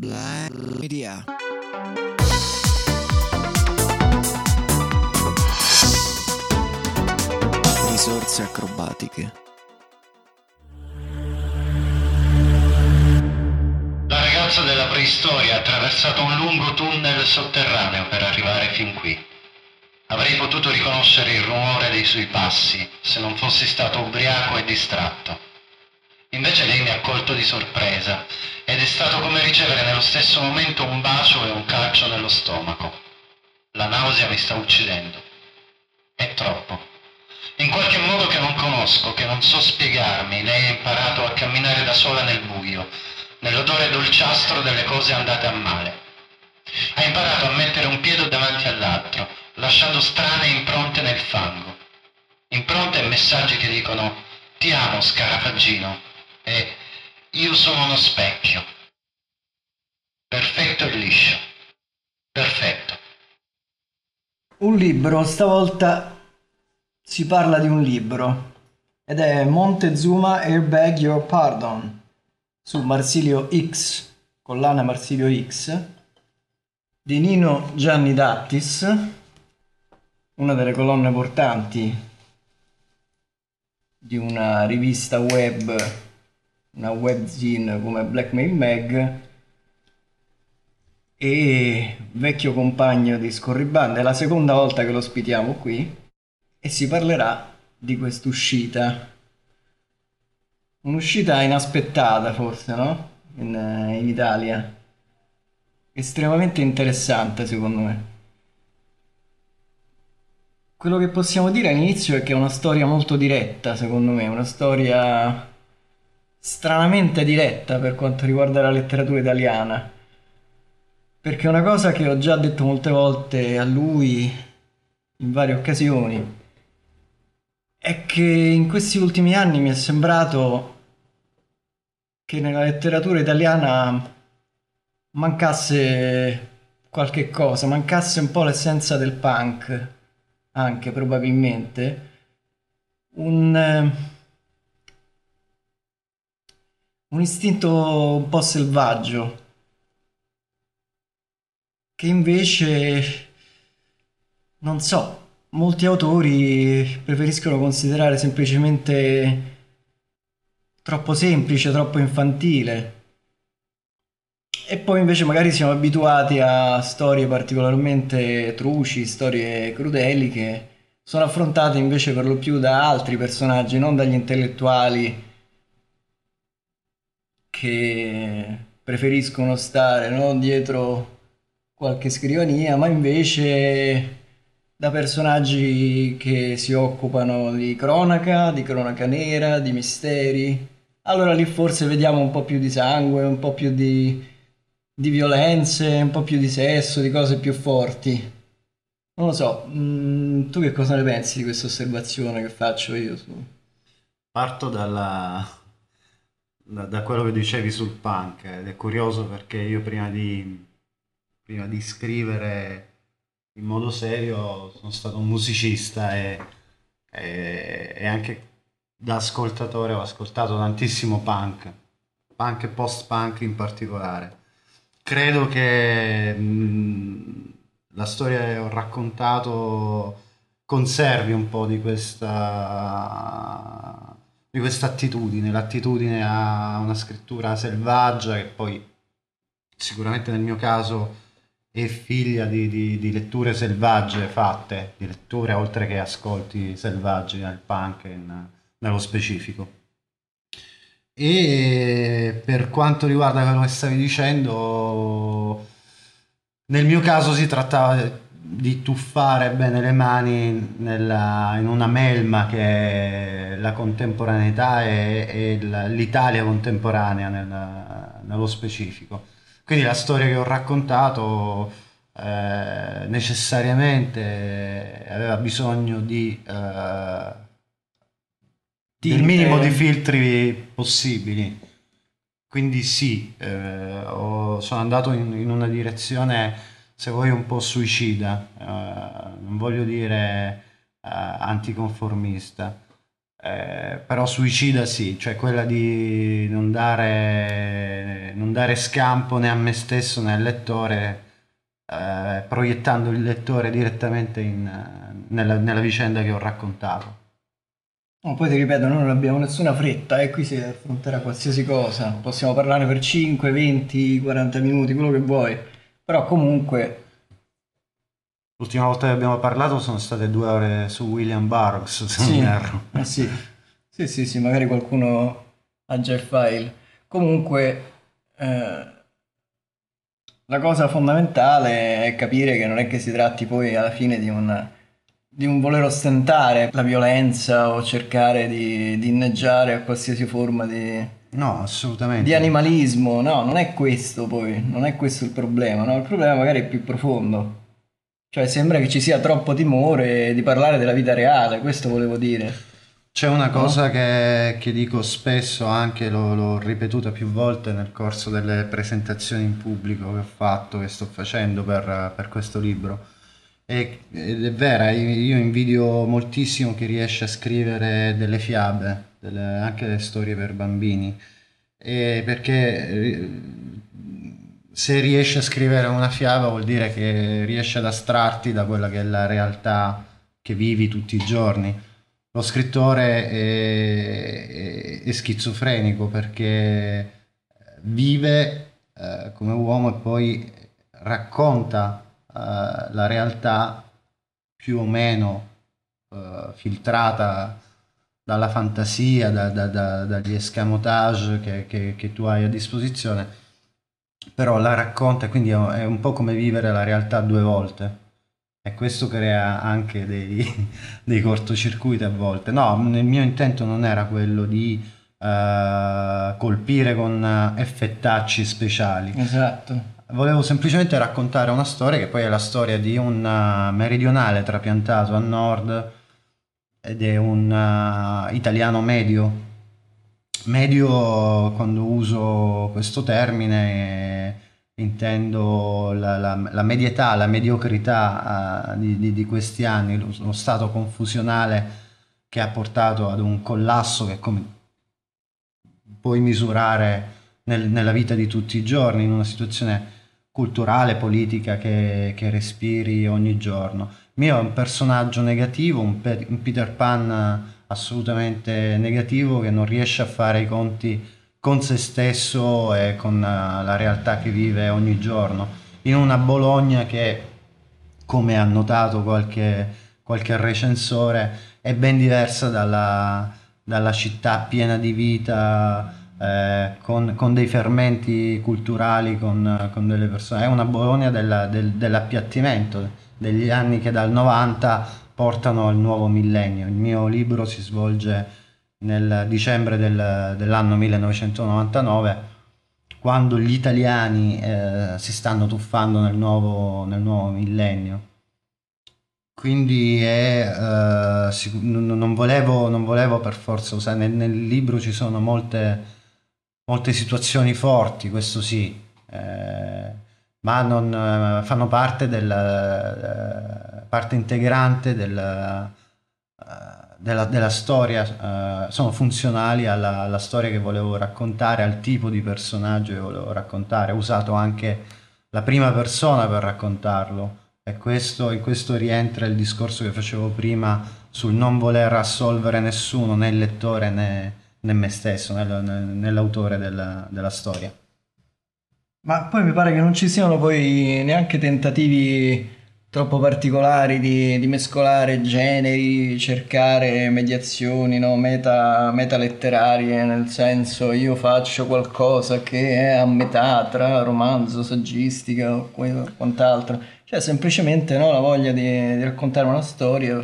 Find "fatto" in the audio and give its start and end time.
360.22-360.78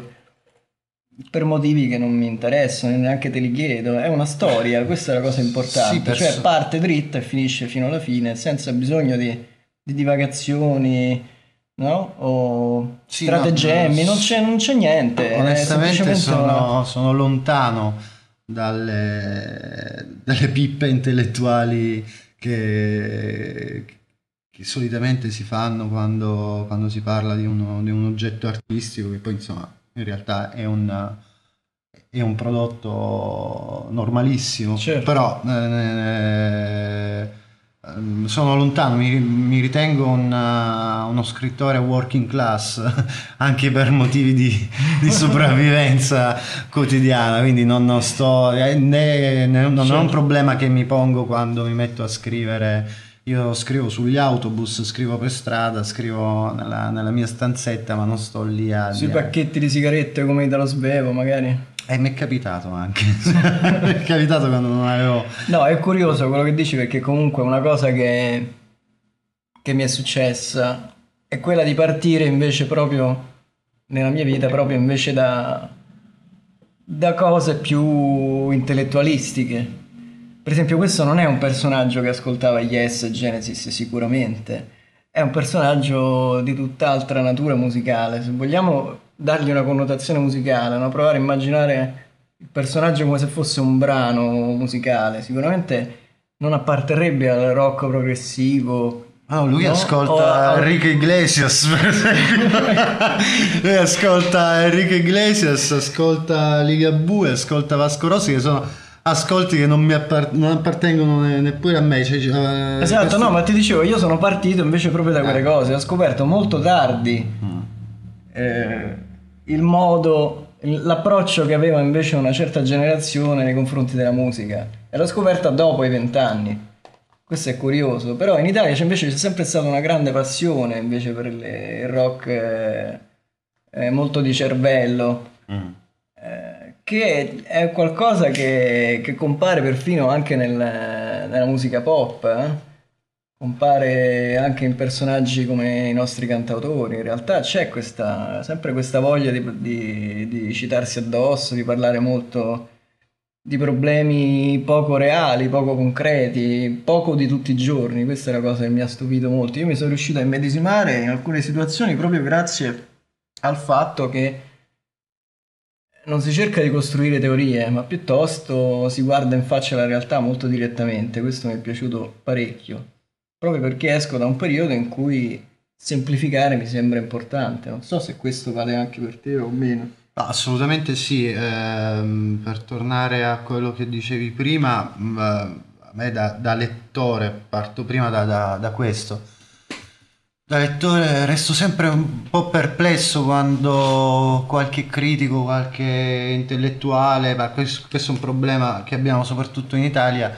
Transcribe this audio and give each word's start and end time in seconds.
per 1.31 1.45
motivi 1.45 1.89
che 1.89 1.99
non 1.99 2.11
mi 2.13 2.27
interessano, 2.27 2.97
neanche 2.97 3.31
te 3.31 3.39
li 3.39 3.51
chiedo. 3.53 3.99
È 3.99 4.09
una 4.09 4.25
storia, 4.27 4.85
questa 4.85 5.13
è 5.13 5.15
la 5.17 5.21
cosa 5.23 5.41
importante. 5.41 6.15
Sì, 6.15 6.23
cioè 6.23 6.41
parte 6.41 6.79
dritta 6.79 7.19
e 7.19 7.23
finisce 7.23 7.67
fino 7.67 7.87
alla 7.87 8.01
fine, 8.01 8.35
senza 8.37 8.73
bisogno 8.73 9.17
di, 9.17 9.45
di 9.83 9.95
divagazioni, 9.95 11.25
no? 11.77 12.15
O 12.19 12.99
Sì, 13.07 13.25
stratagemmi, 13.25 14.05
no, 14.05 14.11
non 14.13 14.19
c'è, 14.19 14.41
non 14.41 14.57
c'è 14.57 14.75
niente. 14.75 15.31
è 15.33 15.39
Onestamente 15.39 16.03
una- 16.03 16.15
sono, 16.15 16.85
sono 16.85 17.13
lontano 17.13 17.95
dalle, 18.45 20.07
dalle 20.25 20.49
pippe 20.49 20.89
intellettuali 20.89 22.05
che, 22.39 23.85
che 24.51 24.65
solitamente 24.65 25.31
si 25.31 25.43
fanno 25.43 25.89
quando, 25.89 26.65
quando 26.67 26.89
si 26.89 27.01
parla 27.01 27.35
di, 27.35 27.47
uno- 27.47 27.83
di 27.83 27.91
un 27.91 28.05
oggetto 28.07 28.47
artistico 28.49 29.11
che 29.11 29.19
poi 29.19 29.33
insomma 29.35 29.71
in 29.97 30.05
realtà 30.05 30.51
è 30.53 30.65
un, 30.65 31.15
è 32.11 32.21
un 32.21 32.35
prodotto 32.35 33.89
normalissimo, 33.91 34.77
Certo. 34.77 35.05
però 35.05 35.41
eh, 35.47 37.29
ehm, 37.87 38.27
sono 38.27 38.57
lontano, 38.57 38.97
mi, 38.97 39.19
mi 39.19 39.61
ritengo 39.61 40.07
un, 40.07 40.31
uh, 40.31 41.09
uno 41.09 41.23
scrittore 41.23 41.79
working 41.79 42.29
class 42.29 42.83
anche 43.39 43.71
per 43.71 43.91
motivi 43.91 44.35
di, 44.35 44.69
di 45.01 45.11
sopravvivenza 45.11 46.39
quotidiana, 46.71 47.41
quindi 47.41 47.65
non, 47.65 47.85
non 47.87 48.03
sto, 48.03 48.53
eh, 48.53 48.75
né, 48.75 49.47
né- 49.47 49.63
non 49.69 49.79
è 49.79 49.81
un 49.81 49.87
Certo. 49.87 50.11
problema 50.11 50.57
che 50.57 50.69
mi 50.69 50.85
pongo 50.85 51.25
quando 51.25 51.65
mi 51.65 51.73
metto 51.75 52.03
a 52.03 52.09
scrivere. 52.09 53.05
Io 53.29 53.55
scrivo 53.55 53.89
sugli 53.89 54.19
autobus, 54.19 54.85
scrivo 54.85 55.19
per 55.19 55.33
strada, 55.33 55.83
scrivo 55.83 56.55
nella, 56.55 56.91
nella 56.91 57.11
mia 57.11 57.27
stanzetta, 57.27 57.97
ma 57.97 58.05
non 58.05 58.19
sto 58.19 58.45
lì 58.45 58.73
a... 58.73 58.93
Sui 58.93 59.09
pacchetti 59.09 59.59
di 59.59 59.69
sigarette 59.69 60.25
come 60.25 60.45
Italo 60.45 60.65
Svevo, 60.65 61.11
magari. 61.11 61.59
E 61.87 61.99
mi 61.99 62.11
è 62.11 62.15
capitato 62.15 62.71
anche. 62.71 63.03
mi 63.83 63.95
è 63.95 64.03
capitato 64.05 64.47
quando 64.47 64.69
non 64.69 64.87
avevo... 64.87 65.25
No, 65.47 65.67
è 65.67 65.77
curioso 65.81 66.29
quello 66.29 66.45
che 66.45 66.55
dici 66.55 66.77
perché 66.77 67.01
comunque 67.01 67.43
una 67.43 67.61
cosa 67.61 67.91
che, 67.91 68.53
che 69.61 69.73
mi 69.73 69.83
è 69.83 69.89
successa 69.89 70.95
è 71.27 71.41
quella 71.41 71.65
di 71.65 71.75
partire 71.75 72.27
invece 72.27 72.67
proprio 72.67 73.33
nella 73.87 74.11
mia 74.11 74.25
vita, 74.25 74.47
proprio 74.47 74.77
invece 74.77 75.13
da, 75.13 75.69
da 76.85 77.15
cose 77.15 77.57
più 77.57 78.51
intellettualistiche. 78.51 79.85
Per 80.47 80.55
esempio, 80.55 80.77
questo 80.77 81.03
non 81.03 81.19
è 81.19 81.25
un 81.25 81.39
personaggio 81.39 82.01
che 82.01 82.11
ascoltava 82.11 82.61
Yes 82.61 83.03
e 83.03 83.11
Genesis 83.11 83.69
sicuramente, 83.71 84.69
è 85.11 85.21
un 85.21 85.31
personaggio 85.31 86.41
di 86.41 86.55
tutt'altra 86.55 87.21
natura 87.21 87.57
musicale. 87.57 88.23
Se 88.23 88.31
vogliamo 88.31 88.97
dargli 89.17 89.51
una 89.51 89.65
connotazione 89.65 90.21
musicale, 90.21 90.79
no? 90.79 90.89
provare 90.89 91.17
a 91.17 91.21
immaginare 91.21 92.05
il 92.37 92.47
personaggio 92.53 93.05
come 93.07 93.19
se 93.19 93.27
fosse 93.27 93.59
un 93.59 93.77
brano 93.77 94.23
musicale, 94.53 95.21
sicuramente 95.21 95.99
non 96.37 96.53
apparterrebbe 96.53 97.29
al 97.29 97.53
rock 97.53 97.89
progressivo. 97.89 99.07
Ah, 99.27 99.41
no, 99.41 99.47
lui 99.47 99.65
no? 99.65 99.73
ascolta 99.73 100.13
O 100.13 100.19
a- 100.19 100.59
Enrique 100.59 100.91
Iglesias, 100.91 101.67
lui 103.63 103.75
ascolta 103.75 104.63
Enrique 104.63 104.95
Iglesias, 104.99 105.73
ascolta 105.73 106.63
Ligabue, 106.63 107.31
ascolta 107.31 107.75
Vasco 107.75 108.07
Rossi, 108.07 108.35
che 108.35 108.39
sono 108.39 108.85
ascolti 109.11 109.57
che 109.57 109.67
non 109.67 109.81
mi 109.83 109.93
appar- 109.93 110.33
non 110.33 110.51
appartengono 110.53 111.21
ne- 111.21 111.41
neppure 111.41 111.77
a 111.77 111.81
me. 111.81 112.05
Cioè, 112.05 112.17
eh, 112.17 112.83
Esatto, 112.83 113.01
questo- 113.07 113.19
no, 113.19 113.31
ma 113.31 113.43
ti 113.43 113.53
dicevo, 113.53 113.83
io 113.83 113.99
sono 113.99 114.19
partito 114.19 114.63
invece 114.63 114.91
proprio 114.91 115.13
da 115.15 115.21
quelle 115.23 115.43
cose, 115.43 115.75
ho 115.75 115.79
scoperto 115.79 116.25
molto 116.25 116.61
tardi 116.61 117.25
Mm. 117.45 117.59
eh, 118.33 118.97
il 119.45 119.63
modo, 119.63 120.49
l'approccio 120.61 121.47
che 121.47 121.55
aveva 121.55 121.81
invece 121.81 122.17
una 122.17 122.33
certa 122.33 122.63
generazione 122.63 123.45
nei 123.45 123.55
confronti 123.55 123.95
della 123.95 124.11
musica 124.11 124.67
e 124.91 124.97
l'ho 124.97 125.07
scoperta 125.07 125.51
dopo 125.51 125.85
i 125.85 125.89
vent'anni. 125.89 126.65
Questo 127.25 127.49
è 127.51 127.57
curioso, 127.57 128.15
però 128.17 128.39
in 128.39 128.47
Italia 128.47 128.73
c'è 128.75 128.83
invece 128.83 129.09
c'è 129.09 129.17
sempre 129.17 129.45
stata 129.45 129.67
una 129.67 129.81
grande 129.81 130.11
passione 130.13 130.77
invece 130.79 131.11
per 131.13 131.27
le- 131.33 131.81
il 131.83 131.89
rock 131.89 132.27
eh, 132.27 132.99
eh, 133.71 133.91
molto 133.91 134.21
di 134.21 134.33
cervello, 134.35 135.35
Mm. 135.51 135.67
Che 136.87 137.43
è 137.43 137.73
qualcosa 137.73 138.31
che, 138.31 139.01
che 139.03 139.17
compare 139.17 139.61
perfino 139.61 140.09
anche 140.09 140.37
nel- 140.37 140.55
nella 140.55 141.45
musica 141.45 141.81
pop, 141.81 142.25
eh. 142.25 142.75
compare 143.37 144.37
anche 144.37 144.65
in 144.65 144.77
personaggi 144.77 145.47
come 145.47 145.89
i 145.89 145.93
nostri 145.93 146.29
cantautori. 146.29 146.95
In 146.97 147.03
realtà 147.03 147.41
c'è 147.41 147.69
questa, 147.69 148.43
sempre 148.45 148.73
questa 148.73 149.01
voglia 149.01 149.33
di, 149.33 149.43
di- 149.61 150.29
di 150.29 150.55
citarsi 150.55 151.01
addosso, 151.01 151.55
di 151.57 151.65
parlare 151.65 151.99
molto 151.99 152.69
di 153.43 153.59
problemi 153.59 154.61
poco 154.65 154.97
reali, 154.97 155.49
poco 155.49 155.75
concreti, 155.75 156.83
poco 156.85 157.17
di 157.17 157.27
tutti 157.27 157.51
i 157.51 157.57
giorni. 157.57 158.05
Questa 158.05 158.31
è 158.31 158.35
la 158.35 158.41
cosa 158.41 158.63
che 158.63 158.69
mi 158.71 158.81
ha 158.81 158.87
stupito 158.89 159.29
molto. 159.29 159.59
Io 159.59 159.67
mi 159.67 159.75
sono 159.75 159.89
riuscito 159.89 160.21
a 160.21 160.23
immedesimare 160.23 161.01
in 161.01 161.09
alcune 161.09 161.41
situazioni 161.43 161.97
proprio 161.97 162.23
grazie 162.23 162.87
al 163.41 163.57
fatto 163.57 164.09
che 164.09 164.46
non 166.07 166.21
si 166.21 166.33
cerca 166.33 166.61
di 166.63 166.71
costruire 166.71 167.19
teorie, 167.19 167.69
ma 167.71 167.83
piuttosto 167.83 168.89
si 168.89 169.03
guarda 169.03 169.35
in 169.35 169.43
faccia 169.45 169.77
la 169.77 169.87
realtà 169.87 170.21
molto 170.21 170.47
direttamente. 170.47 171.21
Questo 171.21 171.49
mi 171.49 171.55
è 171.55 171.59
piaciuto 171.59 172.21
parecchio, 172.23 172.85
proprio 173.39 173.61
perché 173.61 173.95
esco 173.95 174.17
da 174.17 174.27
un 174.27 174.37
periodo 174.37 174.73
in 174.73 174.89
cui 174.89 175.45
semplificare 175.77 176.57
mi 176.57 176.67
sembra 176.67 176.99
importante. 176.99 177.71
Non 177.71 177.83
so 177.83 177.99
se 177.99 178.17
questo 178.17 178.53
vale 178.53 178.75
anche 178.75 179.01
per 179.01 179.17
te 179.19 179.37
o 179.37 179.49
meno. 179.49 179.83
No, 180.15 180.23
Assolutamente 180.23 180.95
sì, 180.95 181.29
ehm, 181.31 182.41
per 182.43 182.61
tornare 182.61 183.25
a 183.25 183.39
quello 183.39 183.75
che 183.75 183.89
dicevi 183.89 184.31
prima, 184.31 184.95
mh, 184.97 185.19
a 185.19 185.91
me 185.93 186.11
da, 186.13 186.31
da 186.41 186.55
lettore, 186.55 187.35
parto 187.49 187.85
prima 187.85 188.09
da, 188.09 188.25
da- 188.25 188.57
da 188.59 188.71
questo, 188.71 189.21
da 190.49 190.59
lettore 190.59 191.27
resto 191.27 191.53
sempre 191.53 191.89
un 191.89 192.23
po' 192.31 192.51
perplesso 192.51 193.25
quando 193.25 194.45
qualche 194.47 194.87
critico, 194.87 195.43
qualche 195.43 195.83
intellettuale, 195.83 197.35
ma 197.35 197.49
questo, 197.49 197.89
è 197.91 198.11
un 198.11 198.21
problema 198.21 198.85
che 198.85 198.95
abbiamo 198.95 199.25
soprattutto 199.25 199.75
in 199.75 199.83
Italia, 199.83 200.33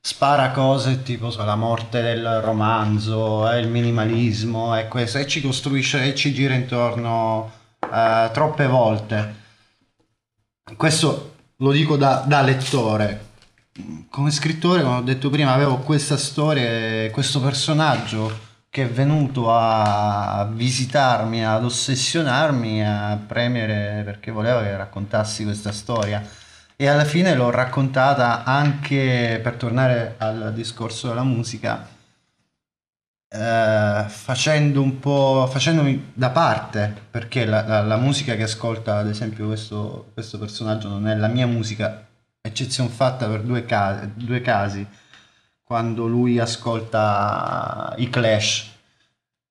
spara 0.00 0.52
cose 0.52 1.02
tipo 1.02 1.30
so, 1.32 1.44
la 1.44 1.56
morte 1.56 2.02
del 2.02 2.40
romanzo, 2.40 3.50
eh, 3.50 3.58
il 3.58 3.66
minimalismo 3.68 4.78
e 4.78 4.86
questo, 4.86 5.18
e 5.18 5.26
ci 5.26 5.40
costruisce 5.40 6.04
e 6.04 6.14
ci 6.14 6.32
gira 6.32 6.54
intorno 6.54 7.50
eh, 7.92 8.30
troppe 8.32 8.66
volte. 8.68 9.34
Questo 10.76 11.34
lo 11.56 11.72
dico 11.72 11.96
da, 11.96 12.22
da 12.24 12.42
lettore. 12.42 13.26
Come 14.08 14.30
scrittore, 14.30 14.82
come 14.82 14.96
ho 14.98 15.02
detto 15.02 15.30
prima, 15.30 15.52
avevo 15.52 15.78
questa 15.78 16.16
storia, 16.16 17.10
questo 17.10 17.40
personaggio 17.40 18.46
che 18.70 18.84
è 18.84 18.88
venuto 18.88 19.50
a 19.52 20.48
visitarmi, 20.52 21.44
ad 21.44 21.64
ossessionarmi, 21.64 22.84
a 22.86 23.18
premere 23.26 24.02
perché 24.04 24.30
voleva 24.30 24.62
che 24.62 24.76
raccontassi 24.76 25.44
questa 25.44 25.72
storia. 25.72 26.22
E 26.76 26.86
alla 26.86 27.04
fine 27.04 27.34
l'ho 27.34 27.50
raccontata 27.50 28.44
anche 28.44 29.40
per 29.42 29.54
tornare 29.56 30.14
al 30.18 30.52
discorso 30.54 31.08
della 31.08 31.24
musica, 31.24 31.86
eh, 33.30 34.04
facendo 34.08 34.80
un 34.82 34.98
po' 35.00 35.46
facendomi 35.50 36.12
da 36.14 36.30
parte 36.30 36.94
perché 37.10 37.44
la, 37.44 37.62
la- 37.66 37.82
la 37.82 37.96
musica 37.96 38.34
che 38.36 38.44
ascolta 38.44 38.96
ad 38.98 39.08
esempio 39.08 39.46
questo, 39.46 40.10
questo 40.14 40.38
personaggio 40.38 40.88
non 40.88 41.06
è 41.08 41.14
la 41.14 41.28
mia 41.28 41.46
musica 41.46 42.06
eccezione 42.40 42.88
fatta 42.88 43.26
per 43.28 43.42
due, 43.42 43.64
ca- 43.66 44.08
due 44.14 44.40
casi 44.40 44.86
quando 45.68 46.06
lui 46.06 46.38
ascolta 46.38 47.92
i 47.98 48.08
Clash 48.08 48.70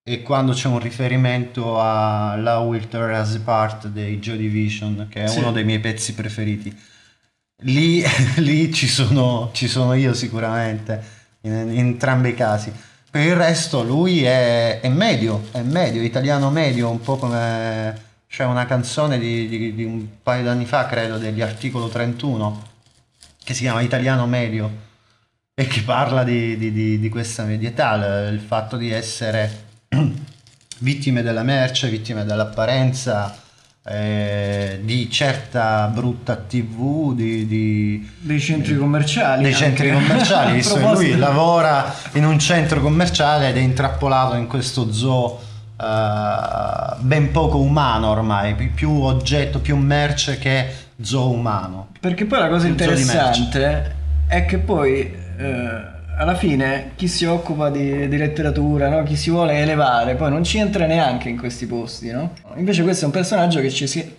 e 0.03 0.23
quando 0.23 0.53
c'è 0.53 0.67
un 0.67 0.79
riferimento 0.79 1.79
a 1.79 2.35
La 2.37 2.57
Will 2.57 2.87
Tear 2.87 3.21
Us 3.21 3.35
Apart 3.35 3.85
dei 3.89 4.17
Joy 4.17 4.37
Division 4.37 5.05
che 5.11 5.25
è 5.25 5.27
Sì. 5.27 5.37
uno 5.37 5.51
dei 5.51 5.63
miei 5.63 5.77
pezzi 5.77 6.15
preferiti. 6.15 6.75
Lì, 7.61 8.03
lì 8.37 8.73
ci, 8.73 8.87
sono, 8.87 9.51
ci 9.53 9.67
sono 9.67 9.93
io 9.93 10.15
sicuramente 10.15 11.03
in, 11.41 11.51
in 11.53 11.77
entrambi 11.77 12.29
i 12.29 12.33
casi. 12.33 12.73
Per 13.11 13.21
il 13.23 13.35
resto 13.35 13.83
lui 13.83 14.23
è, 14.23 14.79
è 14.79 14.89
medio, 14.89 15.43
è 15.51 15.61
medio, 15.61 16.01
italiano 16.01 16.49
medio, 16.49 16.89
un 16.89 16.99
po' 16.99 17.17
come 17.17 18.05
c'è 18.27 18.43
una 18.43 18.65
canzone 18.65 19.19
di, 19.19 19.47
di- 19.47 19.75
di 19.75 19.83
un 19.83 20.03
paio 20.23 20.43
d'anni 20.43 20.65
fa, 20.65 20.87
credo, 20.87 21.19
degli 21.19 21.41
articolo 21.41 21.89
31, 21.89 22.63
che 23.43 23.53
si 23.53 23.61
chiama 23.61 23.81
Italiano 23.81 24.25
medio 24.25 24.85
e 25.59 25.65
che 25.65 25.81
parla 25.81 26.23
di, 26.23 26.55
di- 26.55 26.71
di- 26.71 26.99
di 26.99 27.09
questa 27.09 27.41
medietà, 27.43 27.95
il, 28.29 28.39
fatto 28.39 28.77
di 28.77 28.91
essere 28.91 29.63
vittime 30.77 31.23
della 31.23 31.41
merce, 31.41 31.89
vittime 31.89 32.23
dell'apparenza, 32.25 33.35
eh, 33.83 34.79
di 34.83 35.09
certa 35.09 35.87
brutta 35.91 36.35
tv, 36.35 37.15
di- 37.15 37.47
di, 37.47 38.07
Dei 38.19 38.39
centri 38.39 38.77
commerciali. 38.77 39.41
dei 39.41 39.53
anche. 39.53 39.65
centri 39.65 39.91
commerciali, 39.91 40.53
visto 40.61 40.75
che 40.75 40.91
lui 40.91 41.17
lavora 41.17 41.91
in 42.13 42.23
un 42.23 42.37
centro 42.37 42.79
commerciale 42.79 43.49
ed 43.49 43.57
è 43.57 43.61
intrappolato 43.61 44.35
in 44.35 44.45
questo 44.45 44.93
zoo 44.93 45.41
eh, 45.75 46.95
ben 46.99 47.31
poco 47.31 47.57
umano 47.59 48.09
ormai, 48.11 48.53
pi- 48.53 48.67
più 48.67 48.91
oggetto, 48.91 49.57
più 49.57 49.75
merce 49.75 50.37
che 50.37 50.67
zoo 51.01 51.31
umano. 51.31 51.87
Perché 51.99 52.25
poi 52.25 52.37
la 52.37 52.47
cosa 52.47 52.67
interessante 52.67 53.95
è 54.27 54.45
che 54.45 54.59
poi 54.59 55.25
eh, 55.37 55.95
alla 56.17 56.35
fine 56.35 56.91
chi 56.95 57.07
si 57.07 57.25
occupa 57.25 57.69
di, 57.69 58.07
di 58.07 58.17
letteratura, 58.17 58.89
no? 58.89 59.03
chi 59.03 59.15
si 59.15 59.29
vuole 59.29 59.59
elevare, 59.59 60.15
poi 60.15 60.29
non 60.31 60.43
ci 60.43 60.57
entra 60.57 60.85
neanche 60.85 61.29
in 61.29 61.37
questi 61.37 61.65
posti, 61.67 62.11
no? 62.11 62.33
Invece 62.55 62.83
questo 62.83 63.03
è 63.03 63.07
un 63.07 63.13
personaggio 63.13 63.59
che 63.61 63.69
ci 63.69 63.85
si, 63.87 64.15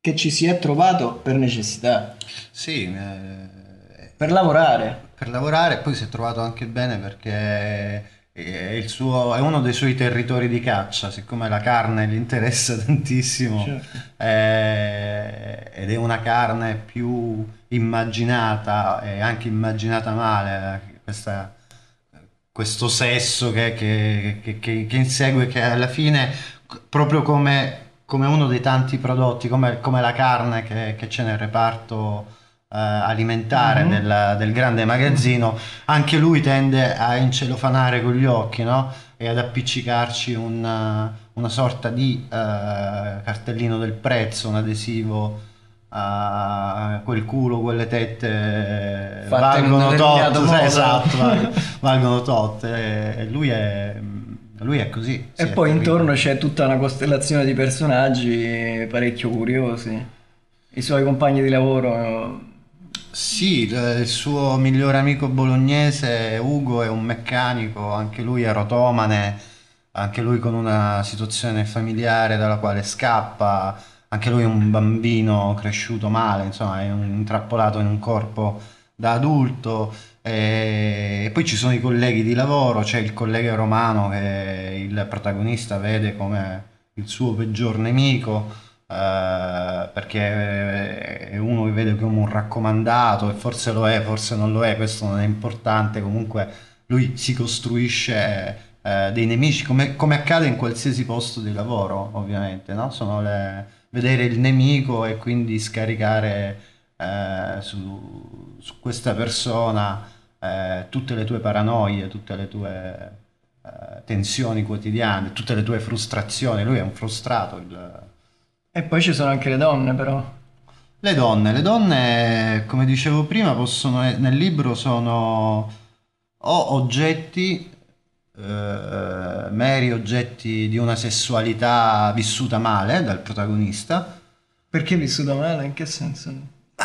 che 0.00 0.14
ci 0.16 0.30
si 0.30 0.46
è 0.46 0.58
trovato 0.58 1.14
per 1.14 1.34
necessità, 1.36 2.16
Sì, 2.50 2.84
eh, 2.84 4.12
per 4.16 4.30
lavorare. 4.30 5.00
per 5.14 5.28
lavorare 5.28 5.78
poi 5.78 5.94
si 5.94 6.04
è 6.04 6.08
trovato 6.08 6.40
anche 6.40 6.66
bene 6.66 6.98
perché 6.98 8.12
è, 8.36 8.72
il 8.72 8.88
suo- 8.88 9.32
è 9.36 9.38
uno 9.38 9.60
dei 9.60 9.72
suoi 9.72 9.94
territori 9.94 10.48
di 10.48 10.58
caccia, 10.58 11.10
siccome 11.10 11.48
la 11.48 11.60
carne 11.60 12.08
gli 12.08 12.14
interessa 12.14 12.76
tantissimo 12.82 13.62
Certo. 13.62 13.98
eh, 14.16 15.70
ed 15.72 15.90
è 15.92 15.94
una 15.96 16.20
carne 16.20 16.74
più 16.74 17.46
immaginata 17.68 19.00
e 19.02 19.20
anche 19.20 19.46
immaginata 19.46 20.12
male, 20.12 21.00
questa, 21.04 21.54
questo 22.50 22.88
sesso 22.88 23.52
che, 23.52 23.72
che, 23.74 24.40
che, 24.42 24.86
che, 24.86 24.96
insegue, 24.96 25.46
che 25.46 25.62
alla 25.62 25.86
fine, 25.86 26.32
proprio 26.88 27.22
come, 27.22 27.90
come 28.04 28.26
uno 28.26 28.48
dei 28.48 28.60
tanti 28.60 28.98
prodotti, 28.98 29.46
come, 29.46 29.78
come 29.80 30.00
la 30.00 30.12
carne 30.12 30.64
che, 30.64 30.96
che 30.98 31.06
c'è 31.06 31.22
nel 31.22 31.38
reparto 31.38 32.26
eh, 32.26 32.43
alimentare 32.78 33.84
Mhm. 33.84 33.90
del, 33.90 34.34
del 34.38 34.52
grande 34.52 34.84
magazzino, 34.84 35.56
anche 35.86 36.16
lui 36.18 36.40
tende 36.40 36.96
a 36.96 37.16
incelofanare 37.16 38.02
con 38.02 38.14
gli 38.14 38.24
occhi, 38.24 38.62
no? 38.62 38.92
E 39.16 39.28
ad 39.28 39.38
appiccicarci 39.38 40.34
un, 40.34 41.08
una 41.34 41.48
sorta 41.48 41.88
di 41.88 42.24
eh, 42.26 42.36
cartellino 42.36 43.78
del 43.78 43.92
prezzo, 43.92 44.48
un 44.48 44.56
adesivo 44.56 45.40
a 45.96 47.00
quel 47.04 47.24
culo, 47.24 47.60
quelle 47.60 47.86
tette 47.86 49.24
Fatte 49.28 49.60
valgono 49.60 49.94
tot, 49.94 50.32
modo. 50.40 50.56
esatto, 50.58 51.16
val- 51.16 51.52
valgono 51.80 52.22
tot 52.22 52.64
e, 52.64 53.14
e 53.18 53.24
lui 53.26 53.48
è, 53.50 53.94
lui 54.58 54.78
è 54.78 54.88
così. 54.90 55.30
E 55.36 55.46
poi 55.46 55.70
intorno 55.70 56.12
c'è 56.14 56.36
tutta 56.38 56.64
una 56.64 56.78
costellazione 56.78 57.44
di 57.44 57.54
personaggi 57.54 58.86
parecchio 58.90 59.30
curiosi. 59.30 60.04
I 60.76 60.82
suoi 60.82 61.04
compagni 61.04 61.42
di 61.42 61.48
lavoro. 61.48 62.52
Sì, 63.14 63.68
il 63.68 64.06
suo 64.08 64.56
migliore 64.56 64.98
amico 64.98 65.28
bolognese 65.28 66.36
Ugo 66.42 66.82
è 66.82 66.88
un 66.88 67.04
meccanico, 67.04 67.92
anche 67.92 68.22
lui 68.22 68.42
è 68.42 68.52
rotomane, 68.52 69.38
anche 69.92 70.20
lui 70.20 70.40
con 70.40 70.52
una 70.52 71.00
situazione 71.04 71.64
familiare 71.64 72.36
dalla 72.36 72.56
quale 72.56 72.82
scappa, 72.82 73.80
anche 74.08 74.30
lui 74.30 74.42
è 74.42 74.46
un 74.46 74.68
bambino 74.68 75.54
cresciuto 75.56 76.08
male, 76.08 76.46
insomma 76.46 76.82
è 76.82 76.90
un 76.90 77.04
intrappolato 77.04 77.78
in 77.78 77.86
un 77.86 78.00
corpo 78.00 78.60
da 78.96 79.12
adulto. 79.12 79.94
E 80.20 81.30
poi 81.32 81.44
ci 81.44 81.54
sono 81.54 81.72
i 81.72 81.80
colleghi 81.80 82.24
di 82.24 82.34
lavoro, 82.34 82.80
c'è 82.80 82.98
il 82.98 83.12
collega 83.12 83.54
romano 83.54 84.08
che 84.08 84.88
il 84.90 85.06
protagonista 85.08 85.78
vede 85.78 86.16
come 86.16 86.64
il 86.94 87.06
suo 87.06 87.34
peggior 87.34 87.78
nemico 87.78 88.63
eh, 88.94 89.88
perché 89.92 91.30
è 91.30 91.38
uno 91.38 91.64
che 91.64 91.70
vede 91.72 91.96
come 91.96 92.18
un 92.20 92.28
raccomandato 92.28 93.30
e 93.30 93.34
forse 93.34 93.72
lo 93.72 93.88
è, 93.88 94.00
forse 94.02 94.36
non 94.36 94.52
lo 94.52 94.64
è, 94.64 94.76
questo 94.76 95.06
non 95.06 95.18
è 95.18 95.24
importante, 95.24 96.00
comunque 96.00 96.48
lui 96.86 97.16
si 97.16 97.34
costruisce 97.34 98.58
eh, 98.82 99.10
dei 99.12 99.26
nemici 99.26 99.64
come, 99.64 99.96
come 99.96 100.14
accade 100.16 100.46
in 100.46 100.56
qualsiasi 100.56 101.04
posto 101.04 101.40
di 101.40 101.52
lavoro, 101.52 102.10
ovviamente, 102.12 102.72
no? 102.74 102.90
Sono 102.90 103.20
le- 103.22 103.66
vedere 103.90 104.24
il 104.24 104.38
nemico 104.38 105.04
e 105.04 105.16
quindi 105.16 105.58
scaricare 105.58 106.60
eh, 106.96 107.56
su, 107.60 108.56
su 108.60 108.80
questa 108.80 109.14
persona 109.14 110.12
tutte 110.90 111.14
le 111.14 111.24
tue 111.24 111.38
paranoie, 111.40 112.06
tutte 112.08 112.36
le 112.36 112.48
tue 112.48 113.10
tensioni 114.04 114.62
quotidiane, 114.62 115.32
tutte 115.32 115.54
le 115.54 115.62
tue 115.62 115.78
frustrazioni. 115.80 116.64
Lui 116.64 116.76
è 116.78 116.82
un 116.82 116.92
frustrato. 116.92 117.56
il- 117.56 118.12
E 118.76 118.82
poi 118.82 119.00
ci 119.00 119.14
sono 119.14 119.30
anche 119.30 119.48
le 119.48 119.56
donne, 119.56 119.94
però. 119.94 120.32
le 120.98 121.14
donne, 121.14 121.52
le 121.52 121.62
donne, 121.62 122.64
come 122.66 122.84
dicevo 122.84 123.24
prima, 123.24 123.54
possono, 123.54 124.00
nel 124.00 124.36
libro 124.36 124.74
sono 124.74 125.72
o 126.46 126.72
oggetti, 126.74 127.70
eh, 128.36 129.46
meri 129.50 129.92
oggetti 129.92 130.68
di 130.68 130.76
una 130.76 130.96
sessualità 130.96 132.12
vissuta 132.14 132.58
male 132.58 133.04
dal 133.04 133.20
protagonista, 133.20 134.20
Perché 134.74 134.96
vissuto 134.96 135.36
male? 135.36 135.66
In 135.66 135.72
che 135.72 135.86
senso? 135.86 136.34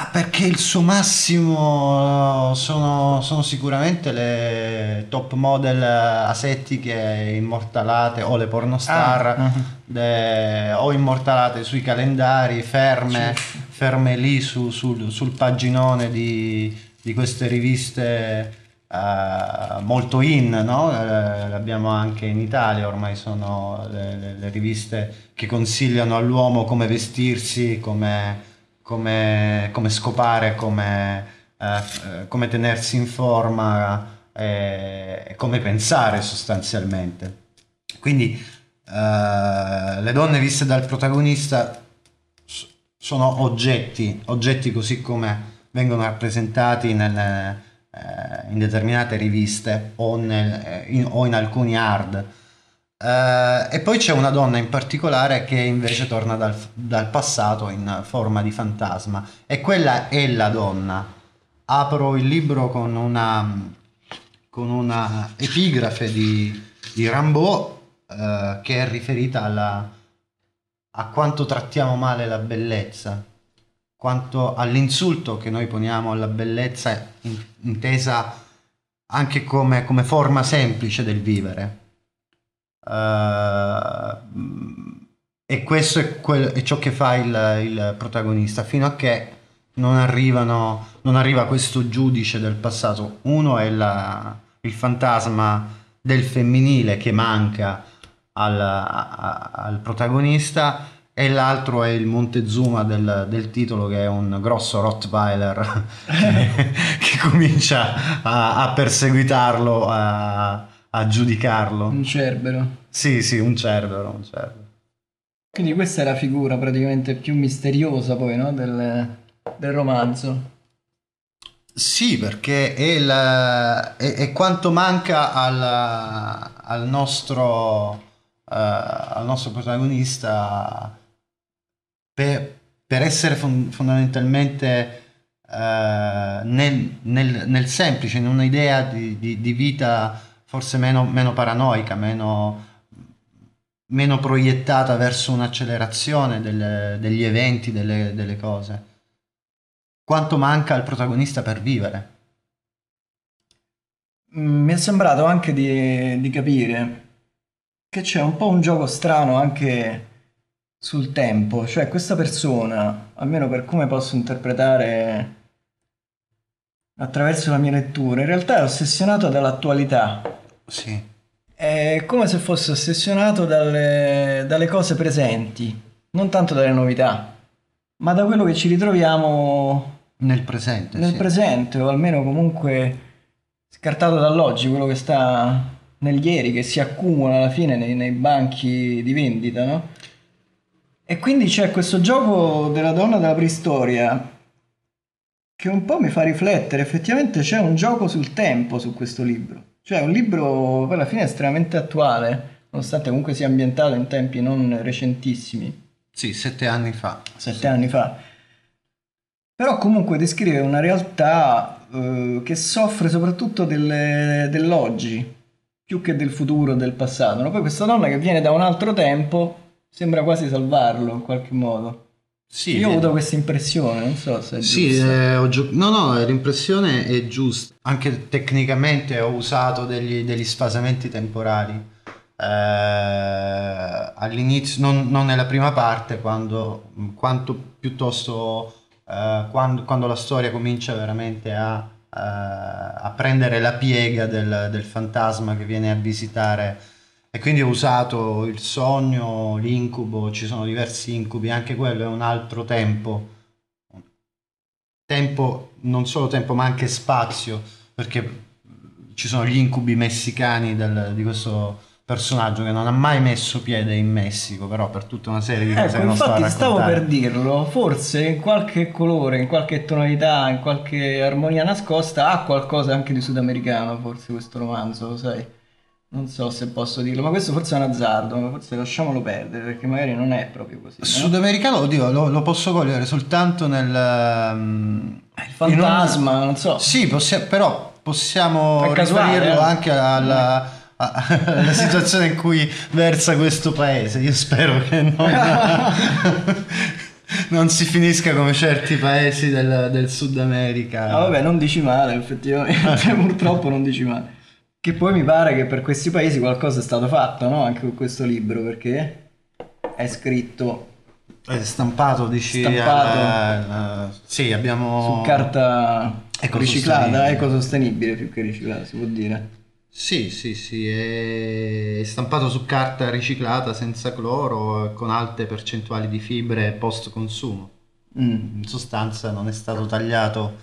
Ah, 0.01 0.07
perché 0.09 0.45
il 0.45 0.57
suo 0.57 0.79
massimo 0.81 2.53
sono, 2.55 3.19
sono 3.21 3.41
sicuramente 3.41 4.13
le 4.13 5.07
top 5.09 5.33
model 5.33 5.83
asettiche 5.83 7.33
immortalate 7.35 8.21
o 8.21 8.37
le 8.37 8.47
pornostar 8.47 9.25
Ah, 9.27 9.43
ah. 9.43 9.51
de- 9.83 10.71
o 10.73 10.93
immortalate 10.93 11.65
sui 11.65 11.81
calendari, 11.81 12.61
ferme, 12.61 13.33
Sì. 13.35 13.59
ferme 13.67 14.15
lì 14.15 14.39
su- 14.39 14.69
sul, 14.69 15.11
sul 15.11 15.31
paginone 15.31 16.09
di, 16.09 16.73
di 17.01 17.13
queste 17.13 17.47
riviste 17.47 18.53
eh, 18.91 19.81
molto 19.81 20.21
in, 20.21 20.49
no? 20.63 20.91
Eh, 20.93 21.49
le 21.49 21.53
abbiamo 21.55 21.89
anche 21.89 22.25
in 22.25 22.39
Italia, 22.39 22.87
ormai 22.87 23.17
sono 23.17 23.85
le, 23.91 24.15
le- 24.15 24.35
le 24.39 24.49
riviste 24.49 25.29
che 25.33 25.45
consigliano 25.45 26.15
all'uomo 26.15 26.63
come 26.63 26.87
vestirsi, 26.87 27.79
come, 27.81 28.47
come- 28.93 29.69
come 29.71 29.89
scopare, 29.91 30.55
come, 30.55 31.25
eh, 31.59 31.77
f- 31.79 32.27
come 32.27 32.47
tenersi 32.47 32.95
in 32.95 33.05
forma 33.05 34.17
eh, 34.33 35.25
e 35.27 35.35
come 35.35 35.59
pensare 35.59 36.23
sostanzialmente. 36.23 37.37
Quindi 37.99 38.33
eh, 38.87 40.01
le 40.01 40.11
donne 40.11 40.39
viste 40.39 40.65
dal 40.65 40.85
protagonista 40.87 41.79
sono 42.97 43.41
oggetti, 43.43 44.23
oggetti 44.25 44.71
così 44.71 45.01
come 45.01 45.57
vengono 45.69 46.01
rappresentati 46.01 46.93
nelle, 46.95 47.61
eh, 47.91 48.51
in 48.51 48.57
determinate 48.57 49.17
riviste 49.17 49.91
o, 49.97 50.15
nel- 50.17 50.61
eh, 50.65 50.85
in, 50.87 51.05
o 51.07 51.27
in 51.27 51.35
alcuni 51.35 51.77
hard. 51.77 52.25
Eh, 53.01 53.67
e 53.71 53.79
poi 53.79 53.97
c'è 53.97 54.11
una 54.11 54.29
donna 54.29 54.57
in 54.57 54.67
particolare 54.67 55.45
che 55.45 55.57
invece 55.57 56.05
torna 56.05 56.35
dal, 56.35 56.53
dal 56.73 57.09
passato 57.09 57.69
in 57.69 58.01
forma 58.03 58.41
di 58.41 58.51
fantasma 58.51 59.25
e 59.45 59.61
quella 59.61 60.09
è 60.09 60.27
la 60.27 60.49
donna. 60.49 61.13
Apro 61.65 62.17
il 62.17 62.27
libro 62.27 62.69
con 62.69 62.93
una, 62.95 63.71
con 64.49 64.69
una 64.69 65.31
epigrafe 65.37 66.11
di, 66.11 66.71
di 66.93 67.09
Rimbaud 67.09 67.71
eh, 68.07 68.59
che 68.63 68.83
è 68.83 68.89
riferita 68.89 69.43
alla, 69.43 69.89
a 70.91 71.05
quanto 71.05 71.45
trattiamo 71.45 71.95
male 71.95 72.27
la 72.27 72.39
bellezza, 72.39 73.23
quanto 73.95 74.55
all'insulto 74.55 75.37
che 75.37 75.49
noi 75.49 75.67
poniamo 75.67 76.11
alla 76.11 76.27
bellezza 76.27 77.13
in- 77.21 77.41
intesa 77.61 78.43
anche 79.11 79.43
come, 79.45 79.85
come 79.85 80.03
forma 80.03 80.43
semplice 80.43 81.05
del 81.05 81.21
vivere. 81.21 81.78
Eh, 82.89 84.17
e 85.51 85.63
questo 85.63 85.99
è, 85.99 86.19
quel- 86.19 86.51
è 86.51 86.61
ciò 86.61 86.77
che 86.77 86.91
fa 86.91 87.15
il, 87.15 87.59
il 87.63 87.95
protagonista, 87.97 88.63
fino 88.63 88.85
a 88.85 88.95
che 88.95 89.31
non, 89.75 89.95
arrivano, 89.97 90.87
non 91.01 91.15
arriva 91.15 91.45
questo 91.45 91.89
giudice 91.89 92.39
del 92.39 92.53
passato. 92.55 93.19
Uno 93.23 93.57
è 93.57 93.69
la- 93.69 94.37
il 94.61 94.73
fantasma 94.73 95.67
del 96.01 96.23
femminile 96.23 96.97
che 96.97 97.11
manca 97.11 97.83
al, 98.33 98.59
a- 98.61 99.49
al 99.53 99.79
protagonista 99.79 100.85
e 101.13 101.29
l'altro 101.29 101.83
è 101.83 101.89
il 101.89 102.05
Montezuma 102.05 102.83
del, 102.83 103.25
del 103.29 103.49
titolo 103.49 103.87
che 103.87 104.03
è 104.03 104.07
un 104.07 104.37
grosso 104.41 104.79
Rottweiler 104.81 105.83
che, 106.05 106.71
che 106.99 107.17
comincia 107.21 108.21
a, 108.21 108.63
a 108.63 108.73
perseguitarlo, 108.73 109.87
a, 109.87 110.65
a 110.91 111.07
giudicarlo. 111.07 111.87
Un 111.87 112.03
cerbero. 112.03 112.78
Sì, 112.89 113.21
sì, 113.21 113.37
un 113.39 113.55
cerbero, 113.55 114.09
un 114.15 114.23
cerbero. 114.23 114.67
Quindi 115.51 115.73
questa 115.73 116.01
è 116.01 116.05
la 116.05 116.15
figura 116.15 116.57
praticamente 116.57 117.15
più 117.15 117.35
misteriosa 117.35 118.15
poi, 118.15 118.37
no? 118.37 118.51
del, 118.53 119.15
del 119.57 119.71
romanzo. 119.71 120.57
Sì, 121.73 122.17
perché 122.17 122.73
è, 122.75 122.81
il- 122.81 123.09
è- 123.97 124.13
è 124.15 124.31
quanto 124.33 124.71
manca 124.71 125.33
al, 125.33 125.61
al 126.61 126.87
nostro, 126.89 127.95
eh, 128.49 128.55
al 128.55 129.25
nostro 129.25 129.51
protagonista 129.51 130.97
per, 132.13 132.57
per 132.85 133.01
essere 133.01 133.35
fon- 133.35 133.69
fondamentalmente 133.71 135.03
eh, 135.49 136.41
nel, 136.43 136.97
nel- 137.03 137.43
nel 137.47 137.67
semplice, 137.67 138.17
in 138.17 138.27
un'idea 138.27 138.81
di, 138.83 139.17
di- 139.19 139.39
di 139.39 139.53
vita 139.53 140.19
forse 140.45 140.77
meno, 140.77 141.05
meno 141.05 141.33
paranoica, 141.33 141.95
meno, 141.95 142.65
meno 143.91 144.19
proiettata 144.19 144.95
verso 144.97 145.31
un'accelerazione 145.31 146.41
delle- 146.41 146.97
degli 146.99 147.23
eventi, 147.23 147.71
delle, 147.71 148.13
delle 148.13 148.37
cose. 148.37 148.83
Quanto 150.03 150.37
manca 150.37 150.75
al 150.75 150.83
protagonista 150.83 151.41
per 151.41 151.61
vivere? 151.61 152.09
Mm, 154.37 154.63
Mi 154.63 154.73
è 154.73 154.77
sembrato 154.77 155.25
anche 155.25 155.53
di, 155.53 156.19
di 156.21 156.29
capire 156.29 157.07
che 157.89 158.01
c'è 158.01 158.21
un 158.21 158.35
po' 158.37 158.47
un 158.47 158.61
gioco 158.61 158.85
strano 158.85 159.35
anche 159.35 160.07
sul 160.77 161.11
tempo, 161.11 161.65
cioè 161.67 161.87
questa 161.89 162.15
persona, 162.15 163.11
almeno 163.15 163.49
per 163.49 163.65
come 163.65 163.87
posso 163.87 164.15
interpretare 164.15 165.35
attraverso 166.99 167.49
la 167.49 167.57
mia 167.57 167.71
lettura, 167.71 168.21
in 168.21 168.27
realtà 168.27 168.57
è 168.57 168.63
ossessionato 168.63 169.29
dall'attualità. 169.29 170.21
Sì. 170.67 171.08
È 171.61 172.05
come 172.05 172.25
se 172.25 172.37
fosse 172.37 172.71
ossessionato 172.71 173.43
dalle, 173.43 174.45
dalle 174.47 174.65
cose 174.65 174.95
presenti, 174.95 175.77
non 176.11 176.29
tanto 176.29 176.53
dalle 176.53 176.71
novità, 176.71 177.35
ma 177.97 178.13
da 178.13 178.23
quello 178.23 178.45
che 178.45 178.53
ci 178.53 178.69
ritroviamo 178.69 179.97
Nel 180.19 180.43
presente, 180.43 180.97
nel 180.97 181.11
sì. 181.11 181.17
presente, 181.17 181.81
o 181.81 181.89
almeno 181.89 182.23
comunque 182.23 182.99
scartato 183.67 184.15
dall'oggi, 184.19 184.69
quello 184.69 184.85
che 184.85 184.95
sta 184.95 185.61
nel 185.97 186.23
ieri, 186.25 186.53
che 186.53 186.63
si 186.63 186.79
accumula 186.79 187.35
alla 187.35 187.49
fine 187.49 187.75
nei, 187.75 187.93
nei 187.93 188.11
banchi 188.11 189.03
di 189.03 189.11
vendita, 189.11 189.65
no? 189.65 189.87
E 191.03 191.19
quindi 191.19 191.47
c'è 191.47 191.71
questo 191.71 191.99
gioco 191.99 192.69
della 192.69 192.93
donna 192.93 193.17
della 193.17 193.35
preistoria 193.35 194.31
che 195.57 195.67
un 195.67 195.83
po' 195.83 195.99
mi 195.99 196.07
fa 196.07 196.21
riflettere, 196.21 196.81
effettivamente 196.81 197.41
c'è 197.41 197.59
un 197.59 197.75
gioco 197.75 198.07
sul 198.07 198.31
tempo 198.31 198.79
su 198.79 198.93
questo 198.93 199.23
libro, 199.23 199.61
cioè 199.89 200.01
un 200.01 200.11
libro 200.11 200.85
poi 200.85 200.93
alla 200.93 201.07
fine 201.07 201.23
estremamente 201.23 201.75
attuale, 201.75 202.65
nonostante 202.69 203.09
comunque 203.09 203.33
sia 203.33 203.47
ambientato 203.47 203.95
in 203.95 204.05
tempi 204.05 204.39
non 204.39 204.77
recentissimi, 204.83 205.87
Sì, 206.11 206.31
sette 206.31 206.67
anni 206.67 206.91
fa. 206.93 207.23
sette 207.35 207.65
anni 207.65 207.87
fa. 207.87 208.15
Però 209.55 209.79
comunque 209.79 210.19
descrive 210.19 210.59
una 210.59 210.79
realtà 210.79 211.87
eh, 211.91 212.41
che 212.45 212.53
soffre 212.53 213.09
soprattutto 213.09 213.65
delle- 213.65 214.47
dell'oggi, 214.51 215.35
più 215.83 216.01
che 216.01 216.15
del 216.15 216.29
futuro, 216.29 216.75
del 216.75 216.91
passato. 216.91 217.41
no? 217.41 217.49
Poi 217.49 217.61
questa 217.61 217.85
donna 217.85 218.07
che 218.09 218.19
viene 218.19 218.41
da 218.41 218.51
un 218.51 218.61
altro 218.61 218.93
tempo 218.93 219.57
sembra 219.89 220.21
quasi 220.21 220.47
salvarlo 220.49 221.13
in 221.13 221.23
qualche 221.23 221.53
modo. 221.55 222.08
Sì, 222.51 222.77
Io 222.77 222.87
ho 222.87 222.91
avuto 222.91 223.11
questa 223.11 223.35
impressione, 223.35 223.99
non 223.99 224.15
so 224.15 224.41
se 224.41 224.57
è 224.57 224.61
Sì, 224.61 224.97
eh, 224.97 225.45
gio- 225.49 225.69
no, 225.71 225.89
no, 225.89 226.25
l'impressione 226.25 227.05
è 227.05 227.27
giusta. 227.27 227.75
Anche 227.83 228.27
tecnicamente 228.27 229.19
ho 229.19 229.29
usato 229.29 229.85
degli, 229.85 230.23
degli 230.23 230.43
sfasamenti 230.43 231.09
temporali. 231.09 231.73
Eh, 232.35 232.45
all'inizio, 234.15 234.81
non, 234.81 235.09
non 235.09 235.27
nella 235.27 235.45
prima 235.45 235.71
parte, 235.71 236.19
quando, 236.19 236.91
quanto 237.15 237.53
piuttosto 237.79 238.73
eh, 239.09 239.45
quando, 239.49 239.83
quando 239.83 240.07
la 240.07 240.15
storia 240.15 240.51
comincia 240.51 240.93
veramente 240.93 241.53
a, 241.53 241.77
eh, 241.79 242.19
a 242.19 243.13
prendere 243.15 243.59
la 243.59 243.73
piega 243.73 244.27
del, 244.27 244.69
del 244.71 244.83
fantasma 244.83 245.57
che 245.57 245.65
viene 245.65 245.91
a 245.91 245.95
visitare. 245.95 246.79
E 247.31 247.39
quindi 247.39 247.61
ho 247.61 247.67
usato 247.67 248.45
il 248.45 248.59
sogno, 248.59 249.57
l'incubo, 249.57 250.31
ci 250.31 250.45
sono 250.45 250.65
diversi 250.65 251.15
incubi, 251.15 251.49
anche 251.49 251.75
quello 251.75 252.03
è 252.03 252.07
un 252.07 252.21
altro 252.21 252.65
tempo 252.65 253.37
tempo, 255.05 255.71
non 255.81 256.05
solo 256.05 256.27
tempo 256.27 256.53
ma 256.53 256.65
anche 256.65 256.87
spazio, 256.87 257.61
perché 257.95 258.47
ci 259.15 259.27
sono 259.27 259.43
gli 259.45 259.57
incubi 259.57 259.95
messicani 259.95 260.75
del- 260.75 261.13
di 261.15 261.23
questo 261.23 261.79
personaggio 262.05 262.63
che 262.63 262.71
non 262.71 262.85
ha 262.87 262.91
mai 262.91 263.19
messo 263.19 263.61
piede 263.61 263.95
in 263.95 264.11
Messico, 264.11 264.67
però 264.67 264.89
per 264.89 265.05
tutta 265.05 265.31
una 265.31 265.41
serie 265.41 265.65
di 265.67 265.73
cose 265.73 265.85
Ecco, 265.85 265.97
che 265.97 266.03
non 266.03 266.15
sto 266.15 266.31
a 266.31 266.49
stavo 266.49 266.75
per 266.77 267.05
dirlo, 267.05 267.65
forse 267.65 268.23
in 268.27 268.39
qualche 268.39 268.91
colore, 268.91 269.39
in 269.39 269.47
qualche 269.47 269.85
tonalità, 269.85 270.49
in 270.49 270.59
qualche 270.59 271.21
armonia 271.23 271.63
nascosta 271.63 272.29
ha 272.31 272.43
qualcosa 272.43 272.93
anche 272.93 273.13
di 273.13 273.21
sudamericano, 273.21 273.97
forse 273.99 274.31
questo 274.31 274.59
romanzo, 274.59 275.09
lo 275.09 275.17
sai? 275.17 275.45
Non 276.11 276.27
so 276.27 276.49
se 276.49 276.69
posso 276.69 277.01
dirlo, 277.01 277.21
ma 277.21 277.29
questo 277.29 277.51
forse 277.51 277.75
è 277.75 277.77
un 277.77 277.91
azzardo, 277.91 278.35
ma 278.37 278.49
forse 278.49 278.75
lasciamolo 278.75 279.21
perdere 279.21 279.63
perché 279.63 279.85
magari 279.85 280.15
non 280.15 280.31
è 280.33 280.47
proprio 280.51 280.79
così. 280.81 280.95
no? 281.01 281.05
Sudamericano, 281.05 281.77
oddio, 281.77 282.11
lo, 282.11 282.29
lo 282.29 282.41
posso 282.41 282.71
cogliere 282.71 283.05
soltanto 283.05 283.67
nel... 283.67 283.93
ehm, 283.95 285.21
Il 285.35 285.51
fantasma, 285.55 286.43
non 286.43 286.55
so. 286.57 286.79
Sì, 286.79 287.05
possia- 287.07 287.41
però 287.41 287.93
possiamo 288.01 288.91
riferirlo 288.91 289.59
eh. 289.59 289.63
anche 289.63 289.91
alla, 289.91 290.71
a- 290.95 291.25
alla 291.45 291.73
situazione 291.73 292.25
in 292.25 292.35
cui 292.37 292.67
versa 292.89 293.35
questo 293.37 293.71
paese. 293.71 294.17
Io 294.17 294.33
spero 294.33 294.81
che 294.89 295.01
non, 295.03 295.31
non 297.49 297.69
si 297.69 297.85
finisca 297.85 298.33
come 298.33 298.53
certi 298.53 298.95
paesi 298.95 299.51
del, 299.51 299.89
del 299.91 300.09
Sud 300.09 300.39
America. 300.39 301.03
Ah, 301.05 301.19
vabbè, 301.19 301.43
non 301.43 301.59
dici 301.59 301.83
male, 301.83 302.15
effettivamente, 302.15 303.13
purtroppo 303.13 303.69
non 303.69 303.83
dici 303.83 304.03
male. 304.05 304.37
Che 304.81 304.93
poi 304.93 305.13
mi 305.13 305.23
pare 305.23 305.55
che 305.55 305.65
per 305.65 305.81
questi 305.81 306.09
paesi 306.09 306.39
qualcosa 306.39 306.79
è 306.79 306.83
stato 306.83 307.07
fatto, 307.07 307.47
no? 307.49 307.63
Anche 307.63 307.81
con 307.81 307.95
questo 307.95 308.25
libro, 308.25 308.61
perché 308.63 309.31
è 309.95 310.07
scritto 310.07 310.87
È 311.45 311.63
stampato, 311.63 312.27
dici? 312.27 312.59
Stampato. 312.61 313.17
al- 313.19 314.09
eh, 314.11 314.19
sì, 314.25 314.53
abbiamo... 314.53 315.01
su 315.01 315.21
carta 315.21 316.23
riciclata, 316.51 317.27
Ecosostenibile. 317.27 317.29
ecosostenibile 317.29 318.15
più 318.15 318.29
che 318.31 318.41
riciclata, 318.41 318.85
si 318.85 318.95
può 318.97 319.05
dire. 319.05 319.49
Sì, 319.91 320.29
sì, 320.29 320.53
sì, 320.55 320.87
è 320.87 322.01
stampato 322.03 322.49
su 322.49 322.65
carta 322.65 323.09
riciclata 323.09 323.73
senza 323.73 324.13
cloro, 324.13 324.93
con 324.93 325.09
alte 325.11 325.45
percentuali 325.45 326.07
di 326.07 326.19
fibre 326.19 326.71
post 326.73 327.09
consumo. 327.09 327.69
Mm. 328.19 328.57
In 328.61 328.67
sostanza 328.67 329.31
non 329.31 329.47
è 329.47 329.51
stato 329.51 329.85
tagliato 329.85 330.57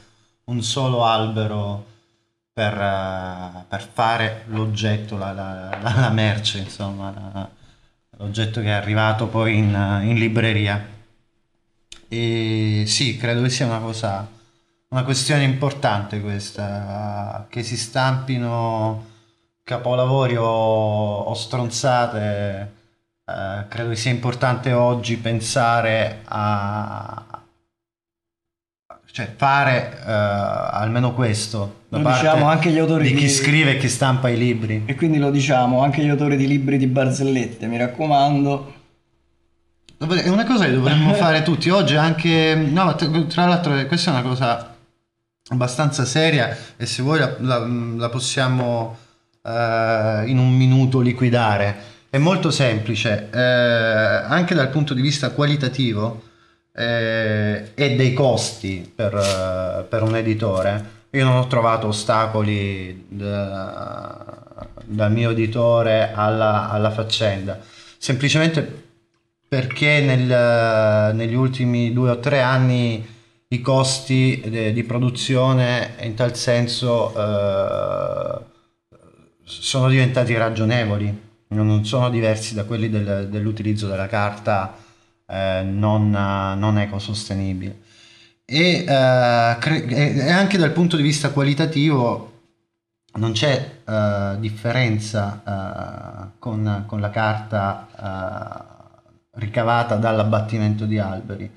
un 0.44 0.62
solo 0.62 1.04
albero 1.04 1.84
per, 2.56 2.72
eh, 2.72 3.64
per 3.68 3.82
fare 3.92 4.44
l'oggetto, 4.46 5.18
la, 5.18 5.32
la- 5.32 5.78
la- 5.82 6.08
merce, 6.10 6.58
insomma, 6.60 7.50
l'oggetto 8.18 8.60
che 8.62 8.68
è 8.68 8.70
arrivato 8.70 9.26
poi 9.28 9.58
in, 9.58 10.00
in 10.04 10.14
libreria. 10.16 10.82
E 12.08 12.84
sì, 12.86 13.16
credo 13.16 13.42
che 13.42 13.50
sia 13.50 13.66
una 13.66 13.78
cosa, 13.80 14.26
una 14.88 15.04
questione 15.04 15.42
importante 15.44 16.20
questa, 16.20 17.46
che 17.50 17.62
si 17.62 17.76
stampino 17.76 19.04
capolavori 19.64 20.36
o, 20.36 20.44
o 20.46 21.34
stronzate. 21.34 22.72
eh, 23.26 23.64
credo 23.68 23.90
che 23.90 23.96
sia 23.96 24.10
importante 24.12 24.72
oggi 24.72 25.16
pensare 25.18 26.20
a, 26.26 27.25
cioè 29.16 29.32
fare 29.34 29.96
eh, 30.06 30.12
almeno 30.12 31.14
questo 31.14 31.84
da 31.88 31.96
Lo 31.96 32.02
parte 32.02 32.20
diciamo 32.20 32.48
anche 32.50 32.68
gli 32.70 32.76
autori 32.78 33.04
di 33.04 33.14
chi 33.14 33.24
di- 33.24 33.30
scrive 33.30 33.70
e 33.70 33.78
chi 33.78 33.88
stampa 33.88 34.28
i 34.28 34.36
libri. 34.36 34.82
E 34.84 34.94
quindi 34.94 35.16
lo 35.16 35.30
diciamo 35.30 35.82
anche 35.82 36.02
gli 36.02 36.08
autori 36.10 36.36
di 36.36 36.46
libri 36.46 36.76
di 36.76 36.86
barzellette, 36.86 37.66
mi 37.66 37.78
raccomando. 37.78 38.74
È 39.96 40.28
una 40.28 40.44
cosa 40.44 40.66
che 40.66 40.72
dovremmo 40.74 41.14
fare 41.16 41.40
tutti 41.42 41.70
oggi 41.70 41.96
anche 41.96 42.54
no, 42.56 42.94
tra 42.94 43.08
tra 43.22 43.46
l'altro 43.46 43.86
questa 43.86 44.10
è 44.10 44.12
una 44.12 44.28
cosa 44.28 44.74
abbastanza 45.48 46.04
seria 46.04 46.54
e 46.76 46.84
se 46.84 47.00
vuoi 47.00 47.18
la, 47.18 47.36
la- 47.38 47.66
la 47.96 48.08
possiamo 48.10 48.98
eh, 49.42 50.24
in 50.26 50.36
un 50.36 50.50
minuto 50.54 51.00
liquidare. 51.00 51.94
È 52.10 52.18
molto 52.18 52.50
semplice, 52.50 53.30
eh, 53.32 53.40
anche 53.40 54.54
dal 54.54 54.68
punto 54.68 54.92
di 54.92 55.00
vista 55.00 55.30
qualitativo 55.30 56.20
eh, 56.76 57.70
e 57.74 57.96
dei 57.96 58.12
costi 58.12 58.90
per, 58.94 59.14
eh, 59.14 59.84
per 59.84 60.02
un 60.02 60.14
editore. 60.16 60.94
Io 61.10 61.24
non 61.24 61.36
ho 61.36 61.46
trovato 61.46 61.86
ostacoli 61.88 63.06
da- 63.08 64.44
dal 64.84 65.10
mio 65.12 65.30
editore 65.30 66.12
alla, 66.12 66.68
alla 66.68 66.90
faccenda, 66.90 67.58
semplicemente 67.96 68.84
perché 69.48 70.00
nel- 70.00 71.14
negli 71.14 71.34
ultimi 71.34 71.92
due 71.92 72.10
o 72.10 72.18
tre 72.20 72.40
anni 72.42 73.14
i 73.48 73.60
costi 73.60 74.42
de- 74.48 74.72
di 74.72 74.82
produzione 74.82 75.94
in 76.00 76.14
tal 76.14 76.36
senso 76.36 77.14
eh, 77.16 78.38
sono 79.44 79.88
diventati 79.88 80.34
ragionevoli, 80.36 81.22
non 81.48 81.84
sono 81.84 82.10
diversi 82.10 82.54
da 82.54 82.64
quelli 82.64 82.90
del- 82.90 83.28
dell'utilizzo 83.30 83.86
della 83.86 84.08
carta 84.08 84.74
eh, 85.26 85.62
non, 85.64 86.10
non 86.10 86.78
ecosostenibile. 86.78 87.80
E, 88.44 88.84
eh, 88.86 89.56
cre- 89.58 89.84
e- 89.86 90.30
anche 90.30 90.56
dal 90.58 90.72
punto 90.72 90.96
di 90.96 91.02
vista 91.02 91.30
qualitativo 91.30 92.32
non 93.14 93.32
c'è 93.32 93.80
eh, 93.84 94.36
differenza 94.38 95.42
eh, 96.26 96.38
con, 96.38 96.84
con 96.86 97.00
la 97.00 97.10
carta 97.10 97.88
eh, 99.32 99.40
ricavata 99.40 99.96
dall'abbattimento 99.96 100.84
di 100.86 100.98
alberi. 100.98 101.50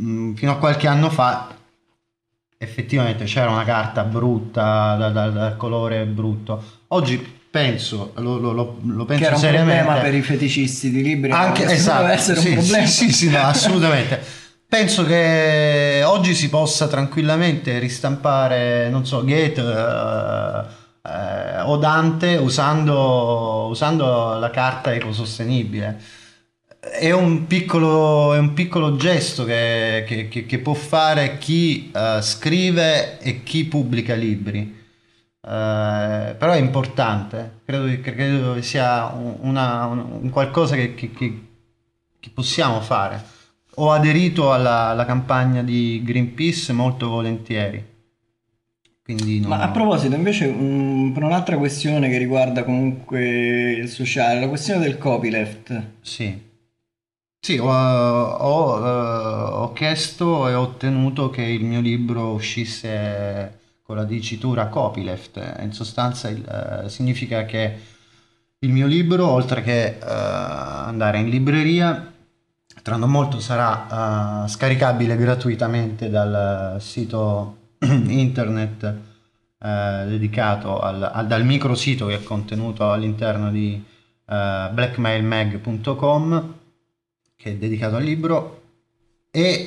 Mm, 0.00 0.34
fino 0.34 0.52
a 0.52 0.58
qualche 0.58 0.86
anno 0.88 1.10
fa 1.10 1.54
effettivamente 2.58 3.24
c'era 3.24 3.50
una 3.50 3.64
carta 3.64 4.02
brutta, 4.04 4.96
dal, 4.96 5.12
dal- 5.12 5.32
dal 5.32 5.56
colore 5.56 6.04
brutto. 6.06 6.62
Oggi 6.88 7.37
penso, 7.50 8.12
lo, 8.16 8.38
lo- 8.38 8.52
lo- 8.52 8.78
lo 8.84 9.04
Che 9.04 9.06
penso 9.06 9.24
era 9.24 9.34
un 9.34 9.40
seriamente, 9.40 9.82
problema 9.82 10.00
per 10.02 10.14
i 10.14 10.22
feticisti 10.22 10.90
di 10.90 11.02
libri. 11.02 11.30
anche 11.32 11.64
esatto, 11.64 12.02
deve 12.02 12.12
essere 12.14 12.40
sì, 12.40 12.48
un 12.48 12.54
problema. 12.56 12.86
Sì, 12.86 13.12
sì, 13.12 13.30
no, 13.30 13.38
assolutamente. 13.42 14.20
Penso 14.68 15.04
che 15.06 16.02
oggi 16.04 16.34
si 16.34 16.48
possa 16.50 16.88
tranquillamente 16.88 17.78
ristampare, 17.78 18.90
non 18.90 19.06
so, 19.06 19.24
Goethe 19.24 19.62
eh, 19.62 21.10
eh, 21.10 21.60
o 21.62 21.76
Dante 21.78 22.36
usando, 22.36 23.66
usando 23.70 24.38
la 24.38 24.50
carta 24.50 24.92
ecosostenibile. 24.94 25.98
È 26.80 27.10
un 27.10 27.46
piccolo, 27.46 28.34
è 28.34 28.38
un 28.38 28.52
piccolo 28.52 28.96
gesto 28.96 29.44
che, 29.44 30.04
che- 30.06 30.28
che- 30.28 30.46
che 30.46 30.58
può 30.58 30.74
fare 30.74 31.38
chi 31.38 31.90
eh, 31.94 32.18
scrive 32.22 33.18
e 33.20 33.42
chi 33.42 33.64
pubblica 33.64 34.14
libri. 34.14 34.76
Eh, 35.48 36.34
però 36.34 36.52
è 36.52 36.58
importante, 36.58 37.60
credo, 37.64 37.86
che- 37.86 38.00
credo 38.00 38.52
che 38.54 38.62
sia 38.62 39.06
un, 39.06 39.36
una- 39.40 39.86
un- 39.86 40.28
qualcosa 40.30 40.74
che, 40.76 40.94
che- 40.94 41.10
che- 41.10 41.40
che 42.20 42.30
possiamo 42.34 42.80
fare. 42.82 43.22
Ho 43.76 43.90
aderito 43.92 44.52
alla, 44.52 44.88
alla 44.88 45.06
campagna 45.06 45.62
di 45.62 46.02
Greenpeace 46.04 46.72
molto 46.74 47.08
volentieri, 47.08 47.82
non- 49.06 49.44
Ma 49.48 49.62
a 49.62 49.70
proposito, 49.70 50.14
invece, 50.14 50.48
mh, 50.48 51.12
per 51.14 51.22
un'altra 51.22 51.56
questione 51.56 52.10
che 52.10 52.18
riguarda 52.18 52.62
comunque 52.64 53.70
il 53.72 53.88
sociale, 53.88 54.40
la 54.40 54.48
questione 54.48 54.80
del 54.80 54.98
copyleft. 54.98 55.82
Sì, 56.02 56.38
sì, 57.40 57.56
ho, 57.56 57.70
ho, 57.70 58.86
eh, 58.86 59.52
ho 59.52 59.72
chiesto 59.72 60.46
e 60.48 60.52
ho 60.54 60.60
ottenuto 60.60 61.30
che 61.30 61.40
il 61.42 61.64
mio 61.64 61.80
libro 61.80 62.32
uscisse 62.32 63.60
con 63.88 63.96
la 63.96 64.04
dicitura 64.04 64.66
copyleft. 64.66 65.60
In 65.60 65.72
sostanza 65.72 66.28
il- 66.28 66.44
eh, 66.84 66.90
significa 66.90 67.46
che 67.46 67.78
il 68.58 68.70
mio 68.70 68.86
libro, 68.86 69.26
oltre 69.26 69.62
che 69.62 69.96
eh, 69.98 69.98
andare 70.02 71.20
in 71.20 71.30
libreria, 71.30 72.12
tra 72.82 72.96
non 72.96 73.10
molto 73.10 73.40
sarà 73.40 74.44
eh, 74.44 74.48
scaricabile 74.48 75.16
gratuitamente 75.16 76.10
dal 76.10 76.76
sito 76.82 77.56
internet 77.80 78.84
eh, 79.58 80.04
dedicato 80.06 80.80
al, 80.80 81.02
al- 81.02 81.26
dal 81.26 81.46
microsito 81.46 82.08
che 82.08 82.16
è 82.16 82.22
contenuto 82.22 82.92
all'interno 82.92 83.50
di 83.50 83.82
eh, 84.26 84.68
blackmailmag.com 84.70 86.54
che 87.36 87.50
è 87.52 87.54
dedicato 87.56 87.96
al 87.96 88.02
libro 88.04 88.60
e 89.30 89.64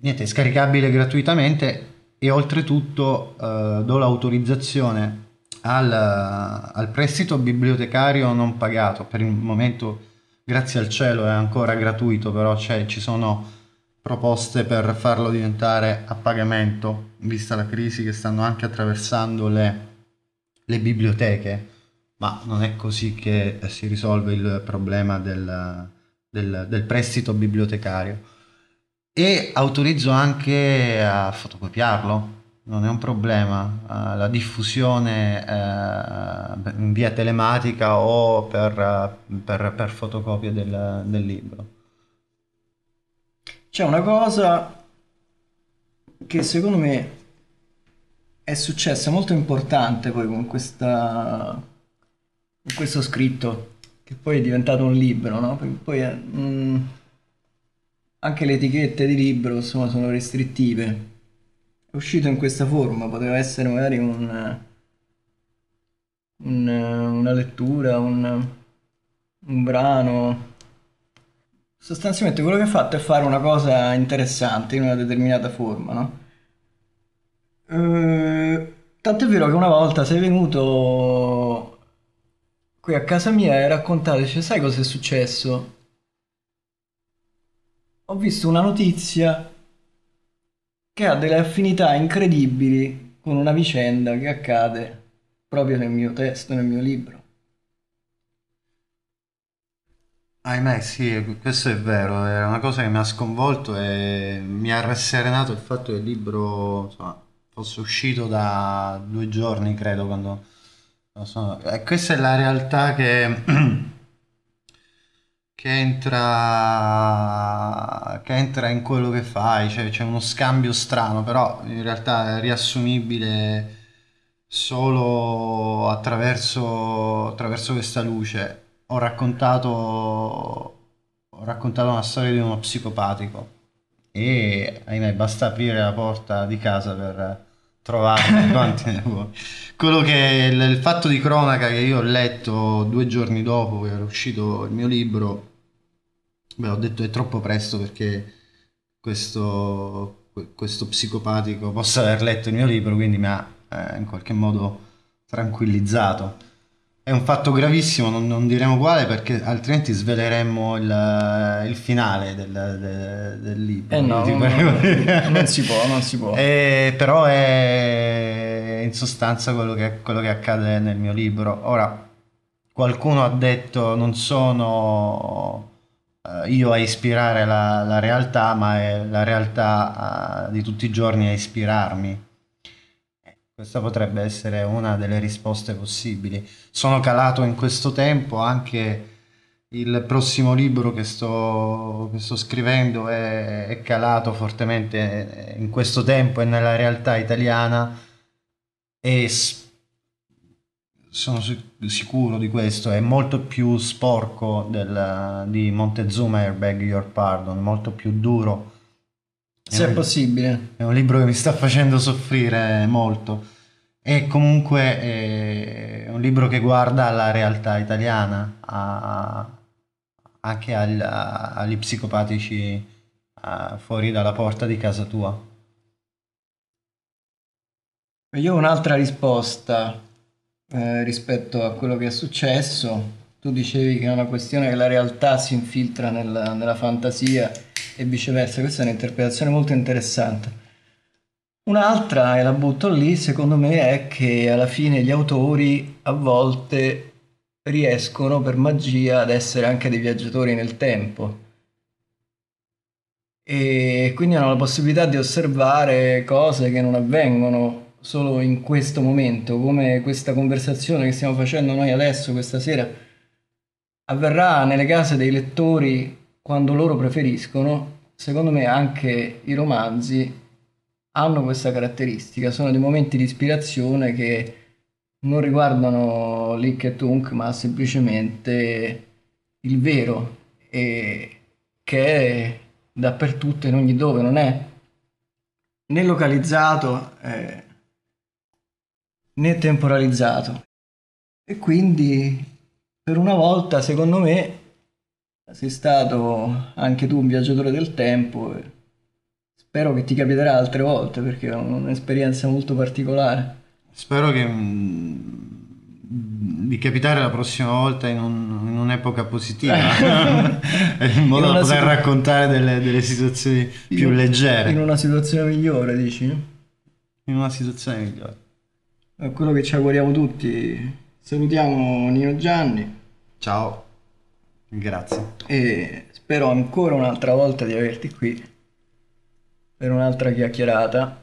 niente, 0.00 0.24
è 0.24 0.26
scaricabile 0.26 0.90
gratuitamente 0.90 1.88
e 2.18 2.30
oltretutto 2.30 3.36
eh, 3.40 3.82
do 3.84 3.98
l'autorizzazione 3.98 5.28
al, 5.62 5.92
al 5.92 6.88
prestito 6.90 7.38
bibliotecario 7.38 8.32
non 8.32 8.56
pagato. 8.56 9.04
Per 9.04 9.20
il 9.20 9.30
momento, 9.30 10.00
grazie 10.44 10.80
al 10.80 10.88
cielo, 10.88 11.24
è 11.26 11.30
ancora 11.30 11.74
gratuito, 11.74 12.32
però 12.32 12.56
ci 12.56 13.00
sono 13.00 13.58
proposte 14.02 14.64
per 14.64 14.94
farlo 14.94 15.30
diventare 15.30 16.04
a 16.06 16.14
pagamento, 16.14 17.10
vista 17.18 17.54
la 17.54 17.66
crisi 17.66 18.02
che 18.02 18.12
stanno 18.12 18.42
anche 18.42 18.64
attraversando 18.64 19.48
le, 19.48 19.88
le 20.64 20.78
biblioteche, 20.78 21.68
ma 22.16 22.40
non 22.44 22.62
è 22.62 22.76
così 22.76 23.14
che 23.14 23.58
si 23.68 23.86
risolve 23.86 24.32
il 24.32 24.62
problema 24.64 25.18
del, 25.18 25.88
del- 26.28 26.66
del 26.68 26.82
prestito 26.84 27.34
bibliotecario. 27.34 28.29
E 29.12 29.50
autorizzo 29.54 30.10
anche 30.10 31.02
a 31.02 31.32
fotocopiarlo, 31.32 32.38
non 32.64 32.84
è 32.84 32.88
un 32.88 32.98
problema, 32.98 33.80
eh, 33.82 34.16
la 34.16 34.28
diffusione 34.28 35.44
eh, 35.44 36.70
in 36.76 36.92
via 36.92 37.10
telematica 37.10 37.98
o 37.98 38.44
per, 38.44 39.16
per- 39.44 39.72
per 39.74 39.90
fotocopia 39.90 40.52
del, 40.52 41.02
del 41.06 41.24
libro. 41.24 41.66
C'è 43.70 43.84
una 43.84 44.02
cosa 44.02 44.84
che 46.26 46.42
secondo 46.42 46.76
me 46.76 47.18
è 48.44 48.54
successa 48.54 49.10
molto 49.10 49.32
importante 49.32 50.10
poi 50.10 50.26
con 50.26 50.46
questa, 50.46 51.60
con 52.62 52.74
questo 52.74 53.02
scritto, 53.02 53.76
che 54.04 54.14
poi 54.14 54.38
è 54.38 54.40
diventato 54.40 54.84
un 54.84 54.92
libro, 54.92 55.40
no? 55.40 55.58
Poi 55.82 55.98
è, 55.98 56.14
mm, 56.14 56.76
anche 58.20 58.44
le 58.46 58.54
etichette 58.54 59.06
di 59.06 59.14
libro, 59.14 59.54
insomma, 59.56 59.88
sono 59.88 60.10
restrittive. 60.10 61.08
È 61.90 61.96
uscito 61.96 62.28
in 62.28 62.36
questa 62.36 62.66
forma, 62.66 63.08
poteva 63.08 63.36
essere 63.36 63.68
magari 63.68 63.98
un, 63.98 64.58
un- 66.44 66.68
una 66.68 67.32
lettura, 67.32 67.98
un, 67.98 68.46
un 69.46 69.62
brano. 69.64 70.48
Sostanzialmente 71.78 72.42
quello 72.42 72.56
che 72.58 72.62
ha 72.62 72.66
fatto 72.68 72.94
è 72.94 73.00
fare 73.00 73.24
una 73.24 73.40
cosa 73.40 73.92
interessante 73.94 74.76
in 74.76 74.82
una 74.82 74.94
determinata 74.94 75.50
forma, 75.50 75.92
no? 75.92 76.18
Eh, 77.68 78.74
tant'è 79.00 79.26
vero 79.26 79.46
che 79.46 79.52
una 79.54 79.68
volta 79.68 80.04
sei 80.04 80.18
venuto 80.20 81.78
qui 82.80 82.94
a 82.94 83.04
casa 83.04 83.30
mia 83.30 83.54
e 83.54 83.68
raccontato, 83.68 84.24
sai 84.26 84.60
cosa 84.60 84.80
è 84.80 84.84
successo? 84.84 85.78
Ho 88.10 88.16
visto 88.16 88.48
una 88.48 88.60
notizia 88.60 89.50
che 90.92 91.06
ha 91.06 91.14
delle 91.14 91.36
affinità 91.36 91.94
incredibili 91.94 93.16
con 93.20 93.36
una 93.36 93.52
vicenda 93.52 94.18
che 94.18 94.28
accade 94.28 95.02
proprio 95.48 95.78
nel 95.78 95.90
mio 95.90 96.12
testo, 96.12 96.52
nel 96.52 96.64
mio 96.64 96.82
libro. 96.82 97.22
Ahimè, 100.42 100.80
sì, 100.80 101.38
questo 101.40 101.68
è 101.70 101.76
vero, 101.76 102.24
è 102.26 102.44
una 102.44 102.58
cosa 102.60 102.82
che 102.82 102.88
mi 102.88 102.96
ha 102.98 103.04
sconvolto 103.04 103.76
e 103.76 104.40
mi 104.42 104.72
ha 104.72 104.80
rasserenato 104.80 105.52
il 105.52 105.58
fatto 105.58 105.92
che 105.92 105.98
il 105.98 106.04
libro, 106.04 106.84
insomma, 106.86 107.22
fosse 107.50 107.80
uscito 107.80 108.26
da 108.26 109.00
due 109.06 109.28
giorni, 109.28 109.74
credo, 109.74 110.06
quando 110.06 110.44
E 111.64 111.82
questa 111.84 112.14
è 112.14 112.16
la 112.16 112.36
realtà 112.36 112.94
che, 112.94 113.42
che 115.60 115.68
entra, 115.68 116.18
che 118.24 118.32
entra 118.32 118.70
in 118.70 118.80
quello 118.80 119.10
che 119.10 119.20
fai, 119.20 119.68
cioè 119.68 119.90
c'è 119.90 120.04
uno 120.04 120.18
scambio 120.18 120.72
strano, 120.72 121.22
però 121.22 121.60
in 121.66 121.82
realtà 121.82 122.38
è 122.38 122.40
riassumibile 122.40 123.76
solo 124.46 125.90
attraverso, 125.90 127.26
attraverso 127.28 127.74
questa 127.74 128.00
luce. 128.00 128.62
Ho 128.86 128.96
raccontato, 128.96 129.68
ho 131.28 131.44
raccontato 131.44 131.90
una 131.90 132.00
storia 132.02 132.30
di 132.32 132.38
uno 132.38 132.58
psicopatico 132.58 133.48
e 134.12 134.80
ahimè 134.86 135.12
basta 135.12 135.46
aprire 135.48 135.78
la 135.80 135.92
porta 135.92 136.46
di 136.46 136.56
casa 136.56 136.94
per 136.94 137.44
trovarmi 137.82 138.48
quanti 138.52 138.84
ne 138.90 139.02
vuoi. 139.04 139.26
Quello 139.76 140.00
che 140.00 140.48
il, 140.52 140.58
il 140.58 140.78
fatto 140.78 141.06
di 141.08 141.20
cronaca 141.20 141.68
che 141.68 141.80
io 141.80 141.98
ho 141.98 142.02
letto 142.02 142.84
due 142.84 143.06
giorni 143.06 143.42
dopo 143.42 143.82
che 143.82 143.90
era 143.90 144.04
uscito 144.04 144.64
il 144.64 144.72
mio 144.72 144.86
libro, 144.86 145.48
beh, 146.56 146.68
ho 146.68 146.76
detto 146.76 147.02
è 147.02 147.10
troppo 147.10 147.40
presto 147.40 147.78
perché 147.78 148.32
questo, 149.00 150.26
que- 150.32 150.52
questo 150.54 150.86
psicopatico 150.88 151.72
possa 151.72 152.00
aver 152.02 152.22
letto 152.22 152.48
il 152.48 152.54
mio 152.56 152.66
libro, 152.66 152.94
quindi 152.94 153.18
mi 153.18 153.26
ha 153.26 153.46
eh, 153.68 153.96
in 153.98 154.04
qualche 154.06 154.32
modo 154.32 154.80
tranquillizzato. 155.26 156.48
È 157.02 157.12
un 157.12 157.22
fatto 157.22 157.50
gravissimo, 157.50 158.08
non, 158.10 158.26
non 158.26 158.46
diremo 158.46 158.76
quale 158.78 159.06
perché 159.06 159.42
altrimenti 159.42 159.92
sveleremmo 159.92 160.76
il, 160.76 161.64
il 161.68 161.74
finale 161.76 162.34
del, 162.34 162.50
del- 162.52 163.40
del 163.40 163.64
libro. 163.64 163.96
Eh 163.96 164.00
no, 164.00 164.24
non, 164.24 164.38
prego. 164.38 165.30
non 165.30 165.46
si 165.46 165.62
può, 165.62 165.86
non 165.86 166.02
si 166.02 166.18
può. 166.18 166.34
Eh, 166.38 166.94
però 166.96 167.24
è 167.24 168.82
in 168.84 168.92
sostanza 168.92 169.54
quello 169.54 169.74
che, 169.74 170.00
quello 170.02 170.20
che 170.20 170.28
accade 170.28 170.78
nel 170.78 170.96
mio 170.98 171.12
libro. 171.12 171.60
Ora, 171.64 172.08
qualcuno 172.72 173.24
ha 173.24 173.28
detto 173.30 173.94
non 173.96 174.14
sono 174.14 175.69
io 176.48 176.70
a 176.70 176.76
ispirare 176.76 177.44
la, 177.46 177.82
la 177.82 177.98
realtà, 177.98 178.54
ma 178.54 178.78
è 178.80 179.04
la 179.04 179.22
realtà 179.22 180.48
eh, 180.48 180.52
di 180.52 180.62
tutti 180.62 180.84
i 180.84 180.90
giorni 180.90 181.28
a 181.28 181.32
ispirarmi. 181.32 182.24
Eh, 183.22 183.36
Questa 183.54 183.80
potrebbe 183.80 184.22
essere 184.22 184.62
una 184.62 184.96
delle 184.96 185.18
risposte 185.18 185.74
possibili. 185.74 186.46
Sono 186.70 187.00
calato 187.00 187.42
in 187.42 187.54
questo 187.54 187.92
tempo 187.92 188.38
anche 188.38 189.08
il 189.72 190.04
prossimo 190.06 190.52
libro 190.52 190.92
che 190.92 191.04
sto, 191.04 192.10
che 192.12 192.18
sto 192.18 192.36
scrivendo 192.36 193.08
è, 193.08 193.66
è 193.68 193.82
calato 193.82 194.32
fortemente 194.32 195.54
in 195.56 195.70
questo 195.70 196.02
tempo 196.02 196.40
e 196.40 196.44
nella 196.44 196.76
realtà 196.76 197.16
italiana 197.16 197.96
e 199.00 199.28
s- 199.28 199.69
sono 201.10 201.40
sic- 201.40 201.84
sicuro 201.86 202.38
di 202.38 202.48
questo, 202.48 202.90
è 202.90 203.00
molto 203.00 203.40
più 203.40 203.76
sporco 203.78 204.66
del- 204.70 205.44
di 205.48 205.70
Montezuma 205.70 206.46
I 206.46 206.52
Beg 206.52 206.82
Your 206.82 207.04
Pardon, 207.04 207.58
molto 207.60 207.90
più 207.90 208.12
duro. 208.20 208.72
Se 209.62 209.84
è 209.84 209.88
un- 209.88 209.94
possibile. 209.94 210.68
è 210.76 210.82
un 210.84 210.94
libro 210.94 211.18
che 211.18 211.24
mi 211.24 211.32
sta 211.34 211.52
facendo 211.52 211.98
soffrire 211.98 212.86
molto. 212.86 213.58
E 214.02 214.26
comunque 214.26 214.98
è 215.00 216.06
un 216.10 216.20
libro 216.20 216.48
che 216.48 216.58
guarda 216.60 217.06
alla 217.06 217.30
realtà 217.30 217.78
italiana, 217.78 218.56
a- 218.60 219.48
anche 220.40 220.74
al- 220.74 221.00
a- 221.00 221.52
agli 221.54 221.76
psicopatici 221.76 222.86
eh, 223.42 223.78
fuori 223.78 224.10
dalla 224.10 224.32
porta 224.32 224.66
di 224.66 224.76
casa 224.76 225.04
tua. 225.04 225.38
Io 228.36 228.54
ho 228.54 228.56
un'altra 228.56 228.94
risposta 228.94 229.98
eh, 230.72 231.02
rispetto 231.04 231.64
a 231.64 231.72
quello 231.74 231.96
che 231.96 232.06
è 232.06 232.10
successo. 232.10 233.18
Tu 233.40 233.52
dicevi 233.52 233.98
che 233.98 234.06
è 234.06 234.12
una 234.12 234.26
questione 234.26 234.68
che 234.68 234.74
la 234.74 234.86
realtà 234.86 235.38
si 235.38 235.54
infiltra 235.54 236.10
nella, 236.10 236.52
nella 236.52 236.74
fantasia 236.74 237.50
e 237.96 238.04
viceversa. 238.04 238.60
Questa 238.60 238.82
è 238.82 238.86
un'interpretazione 238.86 239.50
molto 239.50 239.72
interessante. 239.72 240.58
Un'altra, 241.64 242.38
e 242.38 242.42
la 242.42 242.52
butto 242.52 242.88
lì, 242.88 243.16
secondo 243.16 243.56
me, 243.56 243.88
è 243.88 244.08
che 244.08 244.50
alla 244.50 244.66
fine 244.66 245.02
gli 245.02 245.10
autori 245.10 245.98
a 246.02 246.12
volte 246.12 247.12
riescono 247.62 248.40
per 248.40 248.56
magia 248.56 249.20
ad 249.20 249.30
essere 249.30 249.66
anche 249.66 249.88
dei 249.88 249.98
viaggiatori 250.00 250.54
nel 250.54 250.76
tempo. 250.76 251.48
e 253.50 254.12
quindi 254.14 254.36
hanno 254.36 254.50
la 254.50 254.56
possibilità 254.56 255.06
di 255.06 255.16
osservare 255.16 256.22
cose 256.24 256.70
che 256.70 256.80
non 256.80 256.94
avvengono 256.94 257.79
solo 258.00 258.40
in 258.40 258.62
questo 258.62 259.00
momento, 259.02 259.60
come 259.60 260.00
questa 260.00 260.32
conversazione 260.32 261.04
che 261.04 261.12
stiamo 261.12 261.34
facendo 261.34 261.74
noi 261.74 261.90
adesso, 261.90 262.32
questa 262.32 262.58
sera, 262.58 262.88
avverrà 264.06 264.64
nelle 264.64 264.86
case 264.86 265.16
dei 265.16 265.30
lettori 265.30 266.16
quando 266.42 266.74
loro 266.74 266.96
preferiscono. 266.96 267.98
Secondo 268.14 268.50
me 268.50 268.66
anche 268.66 269.40
i 269.44 269.54
romanzi 269.54 270.38
hanno 271.12 271.42
questa 271.42 271.72
caratteristica, 271.72 272.50
sono 272.50 272.70
dei 272.70 272.80
momenti 272.80 273.16
di 273.16 273.24
ispirazione 273.24 274.12
che 274.12 274.54
non 275.20 275.40
riguardano 275.40 276.56
Lick 276.56 276.84
e 276.84 276.96
Tunk, 276.96 277.30
ma 277.32 277.52
semplicemente 277.52 279.06
il 279.60 279.80
vero, 279.80 280.36
e 280.70 281.30
che 281.82 282.04
è 282.04 282.58
dappertutto, 282.92 283.66
in 283.66 283.74
ogni 283.74 283.96
dove, 283.96 284.22
non 284.22 284.36
è 284.36 284.64
né 285.86 286.04
localizzato 286.04 287.12
eh, 287.22 287.64
né 289.40 289.58
temporalizzato. 289.58 290.62
E 291.44 291.56
quindi 291.58 292.44
per 293.02 293.16
una 293.16 293.34
volta, 293.34 293.80
secondo 293.80 294.18
me, 294.18 294.58
sei 295.50 295.70
stato 295.70 296.72
anche 296.74 297.06
tu 297.06 297.18
un 297.18 297.26
viaggiatore 297.26 297.70
del 297.70 297.94
tempo. 297.94 298.54
E 298.56 298.62
spero 299.56 299.94
che 299.94 300.04
ti 300.04 300.14
capiterà 300.14 300.56
altre 300.56 300.82
volte 300.82 301.20
perché 301.22 301.48
è 301.48 301.54
un'esperienza 301.54 302.46
molto 302.48 302.74
particolare. 302.74 303.56
Spero 303.92 304.30
che 304.30 304.46
mm, 304.46 305.18
di 306.68 306.78
capitare 306.78 307.18
la 307.20 307.30
prossima 307.30 307.70
volta 307.70 308.06
in, 308.06 308.20
un- 308.20 308.68
in 308.68 308.76
un'epoca 308.78 309.24
positiva, 309.24 309.74
in 311.16 311.26
modo 311.26 311.46
In 311.48 311.52
da 311.54 311.60
poter 311.60 311.76
situ- 311.78 311.84
raccontare 311.84 312.46
delle, 312.46 312.78
delle 312.80 313.02
situazioni 313.02 313.68
più 313.88 314.10
leggere, 314.10 314.70
In 314.70 314.78
una 314.80 314.96
situazione 314.96 315.50
migliore, 315.50 315.96
dici? 315.96 316.24
in 317.24 317.36
una 317.36 317.48
situazione 317.50 317.98
migliore. 318.04 318.36
È 319.20 319.30
quello 319.32 319.52
che 319.52 319.62
ci 319.62 319.74
auguriamo 319.74 320.12
tutti. 320.12 320.98
Salutiamo 321.20 322.08
Nino 322.08 322.36
Gianni 322.36 323.00
Ciao, 323.36 323.84
grazie. 324.66 325.32
e 325.46 326.06
spero 326.10 326.48
ancora 326.48 326.94
un'altra 326.94 327.34
volta 327.34 327.66
di 327.66 327.74
averti 327.74 328.08
qui 328.10 328.42
per 329.76 329.90
un'altra 329.90 330.32
chiacchierata 330.32 331.22